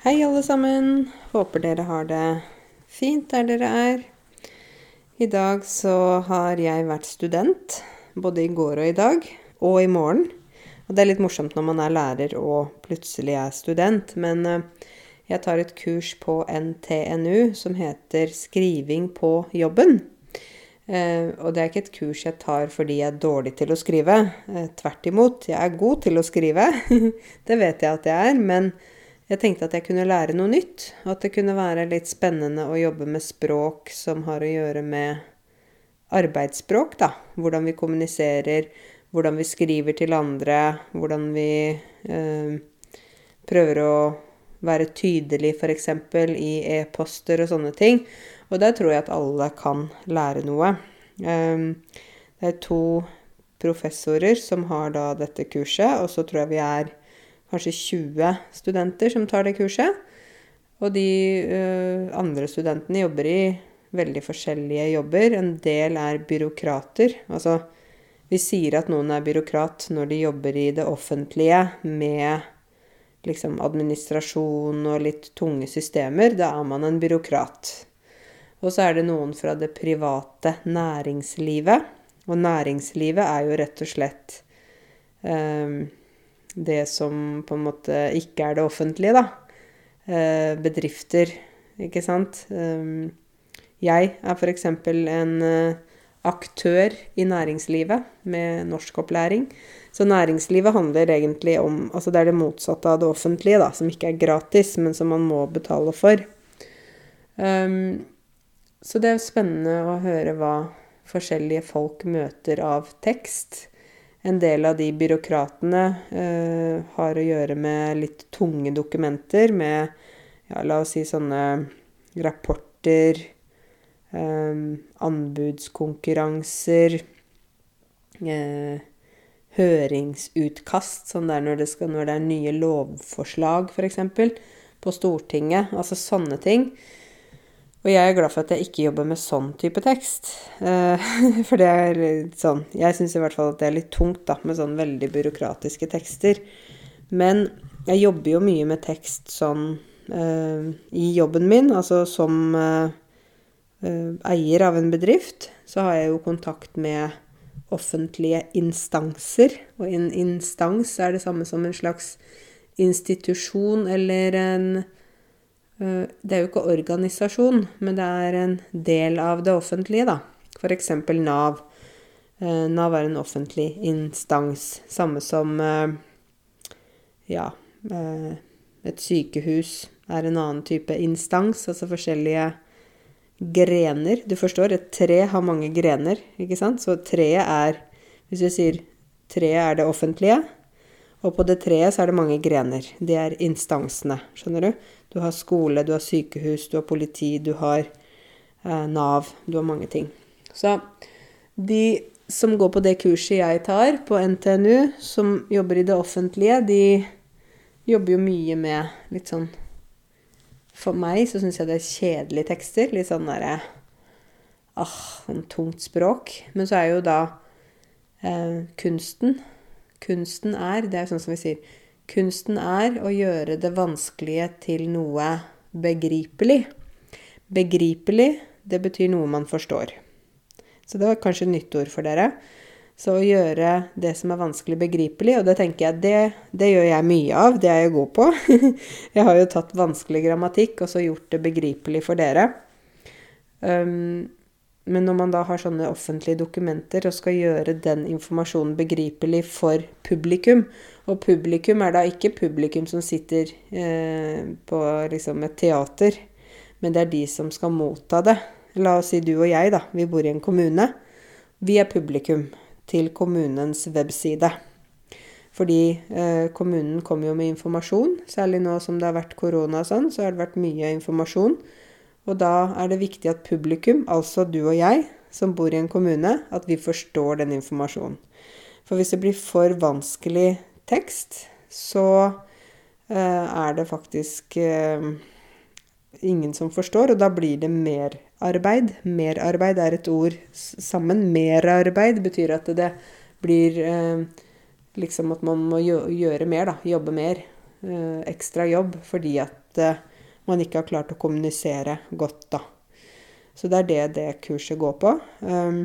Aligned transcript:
Hei, 0.00 0.22
alle 0.24 0.40
sammen. 0.40 1.10
Håper 1.28 1.60
dere 1.60 1.84
har 1.84 2.06
det 2.08 2.26
fint 2.88 3.26
der 3.28 3.44
dere 3.44 3.68
er. 3.76 4.04
I 5.20 5.26
dag 5.28 5.66
så 5.68 6.22
har 6.24 6.56
jeg 6.56 6.86
vært 6.88 7.04
student, 7.04 7.74
både 8.16 8.46
i 8.46 8.48
går 8.48 8.80
og 8.80 8.86
i 8.88 8.94
dag, 8.96 9.26
og 9.60 9.74
i 9.82 9.90
morgen. 9.92 10.22
Og 10.88 10.94
det 10.96 11.02
er 11.02 11.10
litt 11.10 11.20
morsomt 11.20 11.52
når 11.52 11.66
man 11.66 11.82
er 11.84 11.92
lærer 11.92 12.32
og 12.40 12.70
plutselig 12.86 13.34
er 13.42 13.52
student, 13.52 14.14
men 14.16 14.40
eh, 14.48 14.64
jeg 15.28 15.44
tar 15.44 15.60
et 15.60 15.74
kurs 15.76 16.14
på 16.22 16.38
NTNU 16.48 17.52
som 17.60 17.76
heter 17.76 18.32
Skriving 18.32 19.10
på 19.18 19.34
jobben. 19.52 19.98
Eh, 20.88 21.28
og 21.36 21.52
det 21.52 21.60
er 21.60 21.68
ikke 21.68 21.82
et 21.84 21.92
kurs 21.98 22.22
jeg 22.24 22.38
tar 22.40 22.72
fordi 22.72 23.02
jeg 23.02 23.12
er 23.12 23.20
dårlig 23.26 23.52
til 23.60 23.76
å 23.76 23.76
skrive. 23.76 24.16
Eh, 24.48 24.72
tvert 24.80 25.12
imot, 25.12 25.50
jeg 25.52 25.60
er 25.60 25.76
god 25.84 26.00
til 26.08 26.16
å 26.16 26.24
skrive. 26.24 26.70
det 27.52 27.60
vet 27.66 27.84
jeg 27.84 28.00
at 28.00 28.10
jeg 28.14 28.32
er. 28.32 28.40
Men 28.40 28.72
jeg 29.30 29.38
tenkte 29.38 29.68
at 29.68 29.74
jeg 29.76 29.86
kunne 29.86 30.08
lære 30.08 30.34
noe 30.34 30.50
nytt. 30.50 30.90
At 31.06 31.22
det 31.22 31.32
kunne 31.36 31.54
være 31.58 31.88
litt 31.90 32.10
spennende 32.10 32.66
å 32.66 32.78
jobbe 32.78 33.06
med 33.06 33.22
språk 33.22 33.92
som 33.94 34.24
har 34.26 34.42
å 34.42 34.48
gjøre 34.50 34.82
med 34.82 35.22
arbeidsspråk, 36.10 36.96
da. 36.98 37.12
Hvordan 37.38 37.68
vi 37.70 37.76
kommuniserer, 37.78 38.66
hvordan 39.14 39.38
vi 39.38 39.46
skriver 39.46 39.94
til 39.98 40.16
andre, 40.16 40.58
hvordan 40.90 41.30
vi 41.36 41.52
eh, 42.10 42.58
prøver 43.46 43.82
å 43.84 43.94
være 44.66 44.90
tydelig 44.96 45.54
f.eks. 45.56 45.88
i 46.34 46.52
e-poster 46.80 47.44
og 47.44 47.52
sånne 47.54 47.72
ting. 47.76 48.02
Og 48.50 48.60
der 48.60 48.74
tror 48.76 48.92
jeg 48.92 49.04
at 49.04 49.14
alle 49.14 49.48
kan 49.56 49.86
lære 50.10 50.42
noe. 50.46 50.74
Ehm, 51.22 51.72
det 52.40 52.50
er 52.50 52.62
to 52.64 52.82
professorer 53.60 54.34
som 54.40 54.66
har 54.70 54.92
da 54.94 55.12
dette 55.14 55.46
kurset, 55.52 56.00
og 56.00 56.10
så 56.10 56.24
tror 56.26 56.44
jeg 56.44 56.52
vi 56.54 56.60
er 56.64 56.92
kanskje 57.50 57.74
20 57.76 58.38
studenter 58.54 59.12
som 59.12 59.26
tar 59.30 59.46
det 59.46 59.56
kurset. 59.58 59.98
Og 60.80 60.94
de 60.94 61.10
uh, 61.50 62.06
andre 62.16 62.46
studentene 62.48 63.02
jobber 63.02 63.28
i 63.28 63.42
veldig 63.96 64.22
forskjellige 64.24 64.86
jobber. 64.94 65.36
En 65.36 65.52
del 65.62 65.98
er 66.00 66.22
byråkrater. 66.28 67.18
Altså, 67.28 67.58
vi 68.30 68.38
sier 68.40 68.78
at 68.78 68.88
noen 68.92 69.10
er 69.12 69.26
byråkrat 69.26 69.90
når 69.94 70.10
de 70.12 70.22
jobber 70.22 70.56
i 70.56 70.70
det 70.76 70.86
offentlige 70.86 71.66
med 71.82 72.48
liksom 73.26 73.58
administrasjon 73.60 74.86
og 74.88 75.04
litt 75.04 75.32
tunge 75.36 75.68
systemer. 75.68 76.36
Da 76.38 76.54
er 76.56 76.66
man 76.66 76.86
en 76.86 77.00
byråkrat. 77.02 77.72
Og 78.60 78.72
så 78.72 78.88
er 78.88 78.98
det 78.98 79.06
noen 79.08 79.32
fra 79.36 79.56
det 79.58 79.72
private 79.76 80.58
næringslivet. 80.68 81.88
Og 82.30 82.38
næringslivet 82.38 83.24
er 83.24 83.48
jo 83.48 83.56
rett 83.58 83.82
og 83.82 83.90
slett 83.90 84.36
eh, 85.26 85.80
det 86.54 86.84
som 86.90 87.42
på 87.46 87.56
en 87.56 87.66
måte 87.68 88.08
ikke 88.18 88.50
er 88.50 88.58
det 88.58 88.64
offentlige, 88.64 89.14
da. 89.16 89.24
Eh, 90.10 90.56
bedrifter, 90.58 91.30
ikke 91.80 92.02
sant. 92.02 92.44
Eh, 92.50 93.10
jeg 93.80 94.10
er 94.20 94.34
f.eks. 94.36 94.66
en 94.66 95.36
eh, 95.46 95.78
aktør 96.26 96.96
i 97.16 97.24
næringslivet 97.24 98.26
med 98.28 98.66
norskopplæring. 98.68 99.46
Så 99.92 100.04
næringslivet 100.04 100.72
handler 100.72 101.10
egentlig 101.10 101.60
om 101.60 101.90
Altså 101.94 102.10
det 102.10 102.20
er 102.20 102.24
det 102.30 102.34
motsatte 102.34 102.88
av 102.88 103.00
det 103.00 103.08
offentlige, 103.08 103.58
da, 103.58 103.70
som 103.72 103.88
ikke 103.88 104.10
er 104.10 104.20
gratis, 104.20 104.76
men 104.78 104.94
som 104.94 105.08
man 105.08 105.24
må 105.26 105.46
betale 105.46 105.94
for. 105.96 106.20
Så 107.40 109.00
det 109.00 109.08
er 109.10 109.22
spennende 109.22 109.78
å 109.88 109.96
høre 110.04 110.34
hva 110.36 110.54
forskjellige 111.08 111.64
folk 111.64 112.04
møter 112.04 112.60
av 112.62 112.92
tekst. 113.02 113.70
En 114.22 114.38
del 114.38 114.66
av 114.68 114.76
de 114.76 114.92
byråkratene 114.92 115.82
eh, 116.12 116.82
har 116.96 117.16
å 117.16 117.22
gjøre 117.24 117.54
med 117.56 117.96
litt 118.02 118.26
tunge 118.34 118.68
dokumenter, 118.76 119.52
med 119.56 119.88
ja, 120.50 120.60
la 120.60 120.80
oss 120.82 120.92
si 120.96 121.06
sånne 121.08 121.40
rapporter, 122.20 123.16
eh, 124.12 124.54
anbudskonkurranser, 125.08 126.98
eh, 128.20 128.76
høringsutkast, 129.56 131.08
som 131.10 131.24
det 131.26 131.34
er 131.38 131.46
når 131.48 131.56
det, 131.62 131.68
skal, 131.72 131.88
når 131.96 132.04
det 132.10 132.14
er 132.18 132.24
nye 132.28 132.52
lovforslag, 132.60 133.72
f.eks., 133.72 133.98
på 134.80 134.92
Stortinget. 134.96 135.72
Altså 135.76 135.96
sånne 135.98 136.36
ting. 136.40 136.70
Og 137.80 137.88
jeg 137.88 138.10
er 138.10 138.16
glad 138.16 138.28
for 138.28 138.44
at 138.44 138.50
jeg 138.52 138.66
ikke 138.66 138.84
jobber 138.84 139.06
med 139.08 139.18
sånn 139.20 139.52
type 139.60 139.80
tekst. 139.84 140.34
Eh, 140.60 141.10
for 141.48 141.60
det 141.60 141.68
er 141.68 141.96
litt 141.96 142.40
sånn 142.40 142.66
Jeg 142.76 142.96
syns 142.96 143.14
i 143.16 143.22
hvert 143.22 143.36
fall 143.36 143.54
at 143.54 143.62
det 143.62 143.70
er 143.70 143.76
litt 143.78 143.92
tungt 143.94 144.26
da, 144.28 144.36
med 144.44 144.58
sånn 144.58 144.76
veldig 144.76 145.08
byråkratiske 145.14 145.88
tekster. 145.94 146.42
Men 147.08 147.46
jeg 147.88 148.02
jobber 148.02 148.36
jo 148.36 148.42
mye 148.44 148.66
med 148.68 148.84
tekst 148.84 149.32
sånn 149.32 149.64
uh, 150.12 150.68
i 150.92 151.06
jobben 151.16 151.48
min. 151.50 151.72
Altså 151.74 152.04
som 152.06 152.52
uh, 152.54 152.92
eier 153.80 154.66
av 154.68 154.76
en 154.78 154.92
bedrift, 154.92 155.48
så 155.66 155.88
har 155.88 155.96
jeg 155.96 156.12
jo 156.12 156.20
kontakt 156.28 156.76
med 156.76 157.16
offentlige 157.72 158.44
instanser. 158.60 159.56
Og 159.80 159.88
en 159.88 160.10
instans 160.12 160.92
er 161.00 161.16
det 161.16 161.24
samme 161.24 161.48
som 161.48 161.64
en 161.64 161.74
slags 161.74 162.12
institusjon 162.78 163.88
eller 163.90 164.36
en 164.36 164.66
Eh, 164.78 164.99
det 165.80 166.36
er 166.36 166.42
jo 166.42 166.50
ikke 166.50 166.66
organisasjon, 166.74 167.64
men 167.80 167.96
det 167.96 168.06
er 168.26 168.36
en 168.36 168.54
del 168.70 169.16
av 169.22 169.40
det 169.46 169.54
offentlige, 169.56 170.04
da. 170.08 170.18
F.eks. 170.60 170.90
Nav. 171.16 171.62
Eh, 172.40 172.66
Nav 172.68 172.96
er 172.98 173.08
en 173.08 173.16
offentlig 173.20 173.72
instans. 173.88 174.82
Samme 174.92 175.22
som 175.24 175.56
eh, 175.64 175.96
ja 177.32 177.48
et 178.84 179.00
sykehus 179.00 179.88
er 180.10 180.26
en 180.26 180.36
annen 180.36 180.62
type 180.66 180.94
instans, 181.00 181.66
altså 181.70 181.88
forskjellige 181.88 182.50
grener. 183.40 184.22
Du 184.28 184.36
forstår, 184.36 184.74
et 184.74 184.90
tre 184.92 185.22
har 185.32 185.44
mange 185.44 185.70
grener, 185.72 186.20
ikke 186.40 186.58
sant? 186.58 186.82
Så 186.82 186.98
treet 187.04 187.44
er 187.46 187.86
Hvis 188.30 188.44
vi 188.44 188.48
sier 188.54 188.76
treet 189.26 189.58
er 189.58 189.78
det 189.80 189.84
offentlige, 189.90 190.36
og 191.20 191.34
på 191.36 191.44
det 191.44 191.58
treet 191.64 191.94
så 191.94 192.02
er 192.02 192.10
det 192.10 192.16
mange 192.16 192.38
grener. 192.42 192.86
Det 192.98 193.16
er 193.18 193.36
instansene, 193.44 194.20
skjønner 194.38 194.64
du? 194.64 194.70
Du 195.12 195.18
har 195.20 195.34
skole, 195.36 195.84
du 195.84 195.92
har 195.92 196.02
sykehus, 196.02 196.68
du 196.70 196.78
har 196.78 196.86
politi, 196.88 197.34
du 197.42 197.52
har 197.60 197.82
eh, 197.82 198.86
Nav. 198.88 199.28
Du 199.44 199.58
har 199.58 199.66
mange 199.66 199.88
ting. 199.90 200.08
Så 200.52 200.78
de 201.54 202.00
som 202.30 202.54
går 202.56 202.70
på 202.72 202.82
det 202.84 202.94
kurset 203.02 203.40
jeg 203.40 203.64
tar 203.66 204.00
på 204.08 204.16
NTNU, 204.16 204.92
som 205.02 205.42
jobber 205.50 205.80
i 205.80 205.86
det 205.86 205.96
offentlige, 205.98 206.60
de 206.64 206.84
jobber 207.90 208.14
jo 208.14 208.22
mye 208.22 208.56
med 208.56 209.12
litt 209.12 209.32
sånn 209.32 209.48
For 210.80 210.96
meg 210.96 211.26
så 211.28 211.40
syns 211.42 211.58
jeg 211.58 211.68
det 211.68 211.76
er 211.76 211.84
kjedelige 211.84 212.48
tekster. 212.54 212.94
Litt 212.94 213.10
sånn 213.10 213.28
derre 213.28 213.58
Ah, 214.78 214.92
sånn 215.26 215.42
tungt 215.50 215.82
språk. 215.84 216.30
Men 216.54 216.68
så 216.70 216.78
er 216.78 216.86
jo 216.94 217.00
da 217.04 217.18
eh, 218.24 218.62
kunsten 218.80 219.40
Kunsten 220.00 220.54
er 220.56 220.88
Det 220.88 220.98
er 220.98 221.06
jo 221.06 221.14
sånn 221.14 221.24
som 221.26 221.34
vi 221.34 221.40
sier 221.40 221.78
Kunsten 222.10 222.58
er 222.58 222.96
å 223.04 223.10
gjøre 223.14 223.54
det 223.60 223.70
vanskelige 223.76 224.48
til 224.64 224.88
noe 224.90 225.28
begripelig. 225.70 226.64
Begripelig, 227.46 228.32
det 228.66 228.80
betyr 228.82 229.12
noe 229.12 229.28
man 229.30 229.46
forstår. 229.46 229.92
Så 230.86 230.98
det 230.98 231.06
var 231.06 231.20
kanskje 231.22 231.46
et 231.46 231.52
nytt 231.54 231.76
ord 231.78 231.92
for 231.92 232.02
dere. 232.02 232.32
Så 233.00 233.14
å 233.16 233.22
gjøre 233.22 233.92
det 233.96 234.12
som 234.18 234.32
er 234.34 234.40
vanskelig, 234.42 234.76
begripelig, 234.82 235.38
og 235.38 235.46
det 235.46 235.54
tenker 235.60 235.86
jeg 235.86 236.00
det, 236.02 236.18
det 236.50 236.72
gjør 236.72 236.88
jeg 236.88 237.06
mye 237.08 237.44
av. 237.46 237.60
Det 237.62 237.70
er 237.70 237.78
jeg 237.84 237.94
god 237.94 238.10
på. 238.18 238.26
jeg 239.16 239.28
har 239.30 239.38
jo 239.38 239.46
tatt 239.54 239.70
vanskelig 239.78 240.24
grammatikk 240.26 240.82
og 240.84 240.90
så 240.90 241.04
gjort 241.04 241.30
det 241.32 241.40
begripelig 241.46 242.02
for 242.04 242.18
dere. 242.18 242.48
Um, 243.62 244.26
men 244.90 245.06
når 245.06 245.16
man 245.16 245.32
da 245.34 245.42
har 245.46 245.60
sånne 245.62 245.88
offentlige 245.88 246.40
dokumenter 246.42 247.06
og 247.08 247.14
skal 247.14 247.36
gjøre 247.36 247.76
den 247.84 248.06
informasjonen 248.10 248.74
begripelig 248.78 249.44
for 249.48 249.84
publikum, 250.06 250.64
og 251.06 251.20
publikum 251.22 251.84
er 251.86 251.94
da 251.94 252.02
ikke 252.06 252.32
publikum 252.36 252.88
som 252.90 253.02
sitter 253.04 253.52
eh, 253.70 254.50
på 254.66 254.80
liksom 255.12 255.46
et 255.46 255.56
teater, 255.62 256.18
men 256.80 256.96
det 256.96 257.04
er 257.04 257.12
de 257.12 257.22
som 257.30 257.50
skal 257.54 257.72
motta 257.74 258.22
det. 258.24 258.36
La 258.80 258.98
oss 259.00 259.10
si 259.12 259.20
du 259.22 259.34
og 259.36 259.48
jeg, 259.48 259.72
da. 259.74 259.84
Vi 259.92 260.06
bor 260.08 260.24
i 260.24 260.30
en 260.30 260.42
kommune. 260.42 260.86
Vi 261.60 261.76
er 261.80 261.90
publikum 261.90 262.46
til 262.90 263.10
kommunens 263.14 263.86
webside. 263.92 264.52
Fordi 265.56 265.82
eh, 266.08 266.46
kommunen 266.54 267.02
kommer 267.02 267.30
jo 267.30 267.34
med 267.36 267.52
informasjon. 267.52 268.20
Særlig 268.30 268.62
nå 268.64 268.78
som 268.82 269.00
det 269.00 269.08
har 269.10 269.18
vært 269.18 269.36
korona 269.38 269.82
og 269.82 269.88
sånn, 269.90 270.08
så 270.14 270.24
har 270.24 270.34
det 270.34 270.44
vært 270.44 270.60
mye 270.62 270.94
informasjon. 270.96 271.58
Og 272.30 272.38
da 272.38 272.70
er 272.78 272.90
det 272.92 273.00
viktig 273.00 273.30
at 273.32 273.42
publikum, 273.46 274.04
altså 274.06 274.44
du 274.46 274.60
og 274.62 274.76
jeg, 274.78 275.02
som 275.34 275.54
bor 275.58 275.74
i 275.74 275.78
en 275.80 275.90
kommune, 275.90 276.36
at 276.50 276.66
vi 276.70 276.78
forstår 276.78 277.40
den 277.42 277.56
informasjonen. 277.58 278.18
For 278.86 278.98
hvis 278.98 279.12
det 279.14 279.20
blir 279.22 279.36
for 279.36 279.74
vanskelig 279.82 280.60
tekst, 280.90 281.44
så 281.70 282.06
eh, 283.10 283.46
er 283.46 283.74
det 283.76 283.86
faktisk 283.90 284.56
eh, 284.58 285.04
ingen 286.22 286.54
som 286.54 286.70
forstår, 286.74 287.14
og 287.14 287.22
da 287.22 287.30
blir 287.34 287.60
det 287.62 287.70
merarbeid. 287.70 288.96
Merarbeid 289.06 289.78
er 289.78 289.98
et 289.98 290.10
ord 290.10 290.38
sammen. 290.54 291.28
Merarbeid 291.34 292.22
betyr 292.22 292.56
at 292.58 292.70
det 292.78 292.92
blir 293.42 293.78
eh, 293.86 294.24
liksom 294.98 295.34
at 295.34 295.42
man 295.46 295.66
må 295.70 295.82
gjøre 295.82 296.46
mer, 296.50 296.74
da. 296.74 296.78
Jobbe 296.86 297.14
mer. 297.14 297.42
Ekstra 298.28 298.66
jobb 298.68 298.98
fordi 299.08 299.38
at 299.40 299.78
man 300.48 300.62
ikke 300.62 300.80
har 300.80 300.88
klart 300.88 301.12
å 301.12 301.18
kommunisere 301.20 302.00
godt, 302.10 302.46
da. 302.56 302.62
Så 303.54 303.68
det 303.68 303.82
er 303.82 303.88
det 303.88 304.04
det 304.16 304.28
kurset 304.46 304.78
går 304.80 304.94
på. 305.02 305.16
Um, 305.44 305.82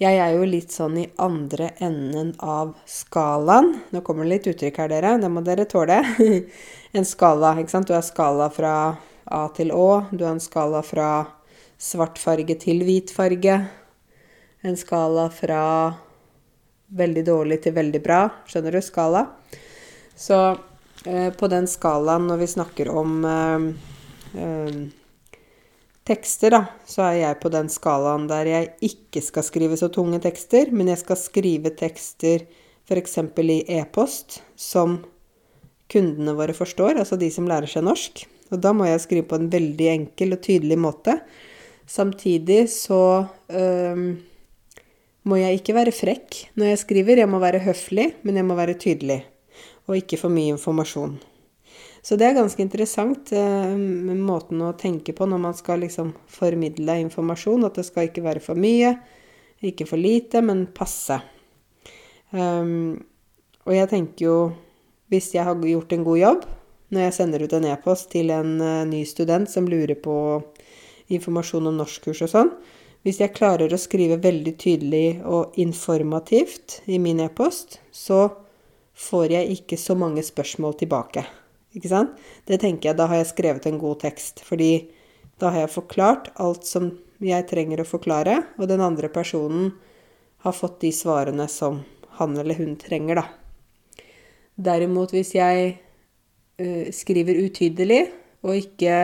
jeg 0.00 0.16
er 0.16 0.30
jo 0.32 0.46
litt 0.48 0.72
sånn 0.72 0.94
i 0.96 1.08
andre 1.20 1.72
enden 1.84 2.30
av 2.40 2.70
skalaen. 2.88 3.74
Nå 3.92 4.00
kommer 4.06 4.24
det 4.24 4.30
litt 4.30 4.46
uttrykk 4.54 4.78
her, 4.80 4.92
dere. 4.92 5.16
Det 5.20 5.28
må 5.28 5.42
dere 5.44 5.66
tåle. 5.68 5.98
en 6.96 7.08
skala, 7.08 7.56
ikke 7.60 7.74
sant. 7.74 7.90
Du 7.90 7.96
har 7.96 8.06
skala 8.06 8.46
fra 8.54 8.74
A 9.26 9.42
til 9.56 9.74
Å. 9.76 10.06
Du 10.08 10.24
har 10.24 10.32
en 10.32 10.40
skala 10.40 10.80
fra 10.86 11.10
svart 11.80 12.16
farge 12.22 12.56
til 12.62 12.80
hvit 12.86 13.12
farge. 13.12 13.58
En 14.64 14.80
skala 14.80 15.26
fra 15.32 15.62
veldig 16.96 17.26
dårlig 17.28 17.60
til 17.66 17.76
veldig 17.76 18.00
bra. 18.04 18.22
Skjønner 18.48 18.76
du? 18.76 18.82
Skala. 18.84 19.26
Så 20.16 20.40
på 21.04 21.48
den 21.48 21.68
skalaen, 21.70 22.26
når 22.28 22.42
vi 22.42 22.48
snakker 22.50 22.90
om 22.92 23.24
eh, 23.24 23.68
eh, 24.40 24.80
tekster, 26.08 26.52
da, 26.52 26.64
så 26.88 27.06
er 27.08 27.16
jeg 27.20 27.38
på 27.42 27.52
den 27.52 27.70
skalaen 27.72 28.26
der 28.30 28.50
jeg 28.50 28.72
ikke 28.90 29.22
skal 29.24 29.46
skrive 29.46 29.78
så 29.80 29.88
tunge 29.92 30.20
tekster, 30.22 30.72
men 30.74 30.90
jeg 30.92 31.00
skal 31.04 31.20
skrive 31.20 31.72
tekster 31.78 32.44
f.eks. 32.90 33.18
i 33.20 33.60
e-post 33.78 34.40
som 34.58 34.98
kundene 35.90 36.34
våre 36.38 36.54
forstår, 36.54 36.98
altså 36.98 37.18
de 37.18 37.30
som 37.32 37.48
lærer 37.50 37.70
seg 37.70 37.86
norsk. 37.86 38.24
Og 38.50 38.58
da 38.62 38.72
må 38.74 38.86
jeg 38.88 39.02
skrive 39.04 39.28
på 39.30 39.38
en 39.38 39.50
veldig 39.50 39.88
enkel 39.92 40.34
og 40.34 40.42
tydelig 40.42 40.78
måte. 40.78 41.16
Samtidig 41.90 42.64
så 42.70 43.26
øh, 43.50 44.02
må 45.22 45.38
jeg 45.38 45.58
ikke 45.58 45.76
være 45.78 45.94
frekk 45.94 46.40
når 46.58 46.72
jeg 46.72 46.82
skriver. 46.82 47.22
Jeg 47.22 47.30
må 47.30 47.38
være 47.42 47.62
høflig, 47.62 48.12
men 48.26 48.38
jeg 48.38 48.46
må 48.46 48.58
være 48.58 48.78
tydelig. 48.78 49.20
Og 49.90 49.98
ikke 49.98 50.20
for 50.20 50.32
mye 50.32 50.54
informasjon. 50.54 51.18
Så 52.02 52.16
det 52.16 52.30
er 52.30 52.38
ganske 52.38 52.62
interessant 52.62 53.32
eh, 53.36 53.74
måten 54.16 54.62
å 54.64 54.72
tenke 54.78 55.12
på 55.16 55.26
når 55.28 55.42
man 55.42 55.56
skal 55.56 55.82
liksom 55.84 56.14
formidle 56.30 56.96
informasjon. 57.02 57.66
At 57.66 57.76
det 57.76 57.84
skal 57.88 58.08
ikke 58.08 58.24
være 58.24 58.42
for 58.44 58.58
mye, 58.58 58.94
ikke 59.60 59.88
for 59.88 60.00
lite, 60.00 60.40
men 60.44 60.64
passe. 60.76 61.20
Um, 62.32 62.96
og 63.66 63.74
jeg 63.74 63.90
tenker 63.90 64.22
jo 64.22 64.34
Hvis 65.10 65.32
jeg 65.34 65.42
har 65.42 65.58
gjort 65.66 65.90
en 65.92 66.04
god 66.06 66.18
jobb 66.20 66.44
når 66.94 67.02
jeg 67.02 67.14
sender 67.16 67.42
ut 67.42 67.54
en 67.54 67.66
e-post 67.72 68.06
til 68.12 68.30
en 68.30 68.52
uh, 68.62 68.86
ny 68.86 69.00
student 69.02 69.50
som 69.50 69.66
lurer 69.66 69.98
på 69.98 70.14
informasjon 71.10 71.66
om 71.66 71.80
norskkurs 71.80 72.22
og 72.26 72.30
sånn 72.30 72.52
Hvis 73.02 73.18
jeg 73.18 73.34
klarer 73.34 73.74
å 73.74 73.80
skrive 73.82 74.20
veldig 74.22 74.54
tydelig 74.62 75.08
og 75.26 75.58
informativt 75.58 76.80
i 76.86 77.00
min 77.02 77.18
e-post, 77.24 77.80
så 77.90 78.28
får 79.00 79.32
jeg 79.32 79.54
ikke 79.56 79.78
så 79.80 79.96
mange 79.98 80.22
spørsmål 80.24 80.76
tilbake. 80.82 81.24
Ikke 81.76 81.90
sant? 81.90 82.16
Det 82.48 82.60
tenker 82.60 82.90
jeg, 82.90 82.98
da 82.98 83.06
har 83.10 83.20
jeg 83.20 83.30
skrevet 83.30 83.68
en 83.68 83.78
god 83.80 84.02
tekst. 84.02 84.42
Fordi 84.46 84.90
da 85.40 85.52
har 85.54 85.64
jeg 85.64 85.76
forklart 85.76 86.32
alt 86.42 86.66
som 86.68 86.90
jeg 87.24 87.46
trenger 87.48 87.82
å 87.82 87.88
forklare, 87.88 88.40
og 88.58 88.68
den 88.68 88.82
andre 88.84 89.10
personen 89.12 89.72
har 90.44 90.56
fått 90.56 90.80
de 90.84 90.92
svarene 90.94 91.46
som 91.52 91.82
han 92.20 92.36
eller 92.40 92.58
hun 92.58 92.76
trenger, 92.80 93.20
da. 93.20 94.04
Derimot 94.60 95.12
hvis 95.14 95.34
jeg 95.36 95.72
uh, 96.60 96.86
skriver 96.92 97.38
utydelig 97.44 98.02
og 98.44 98.56
ikke 98.58 98.96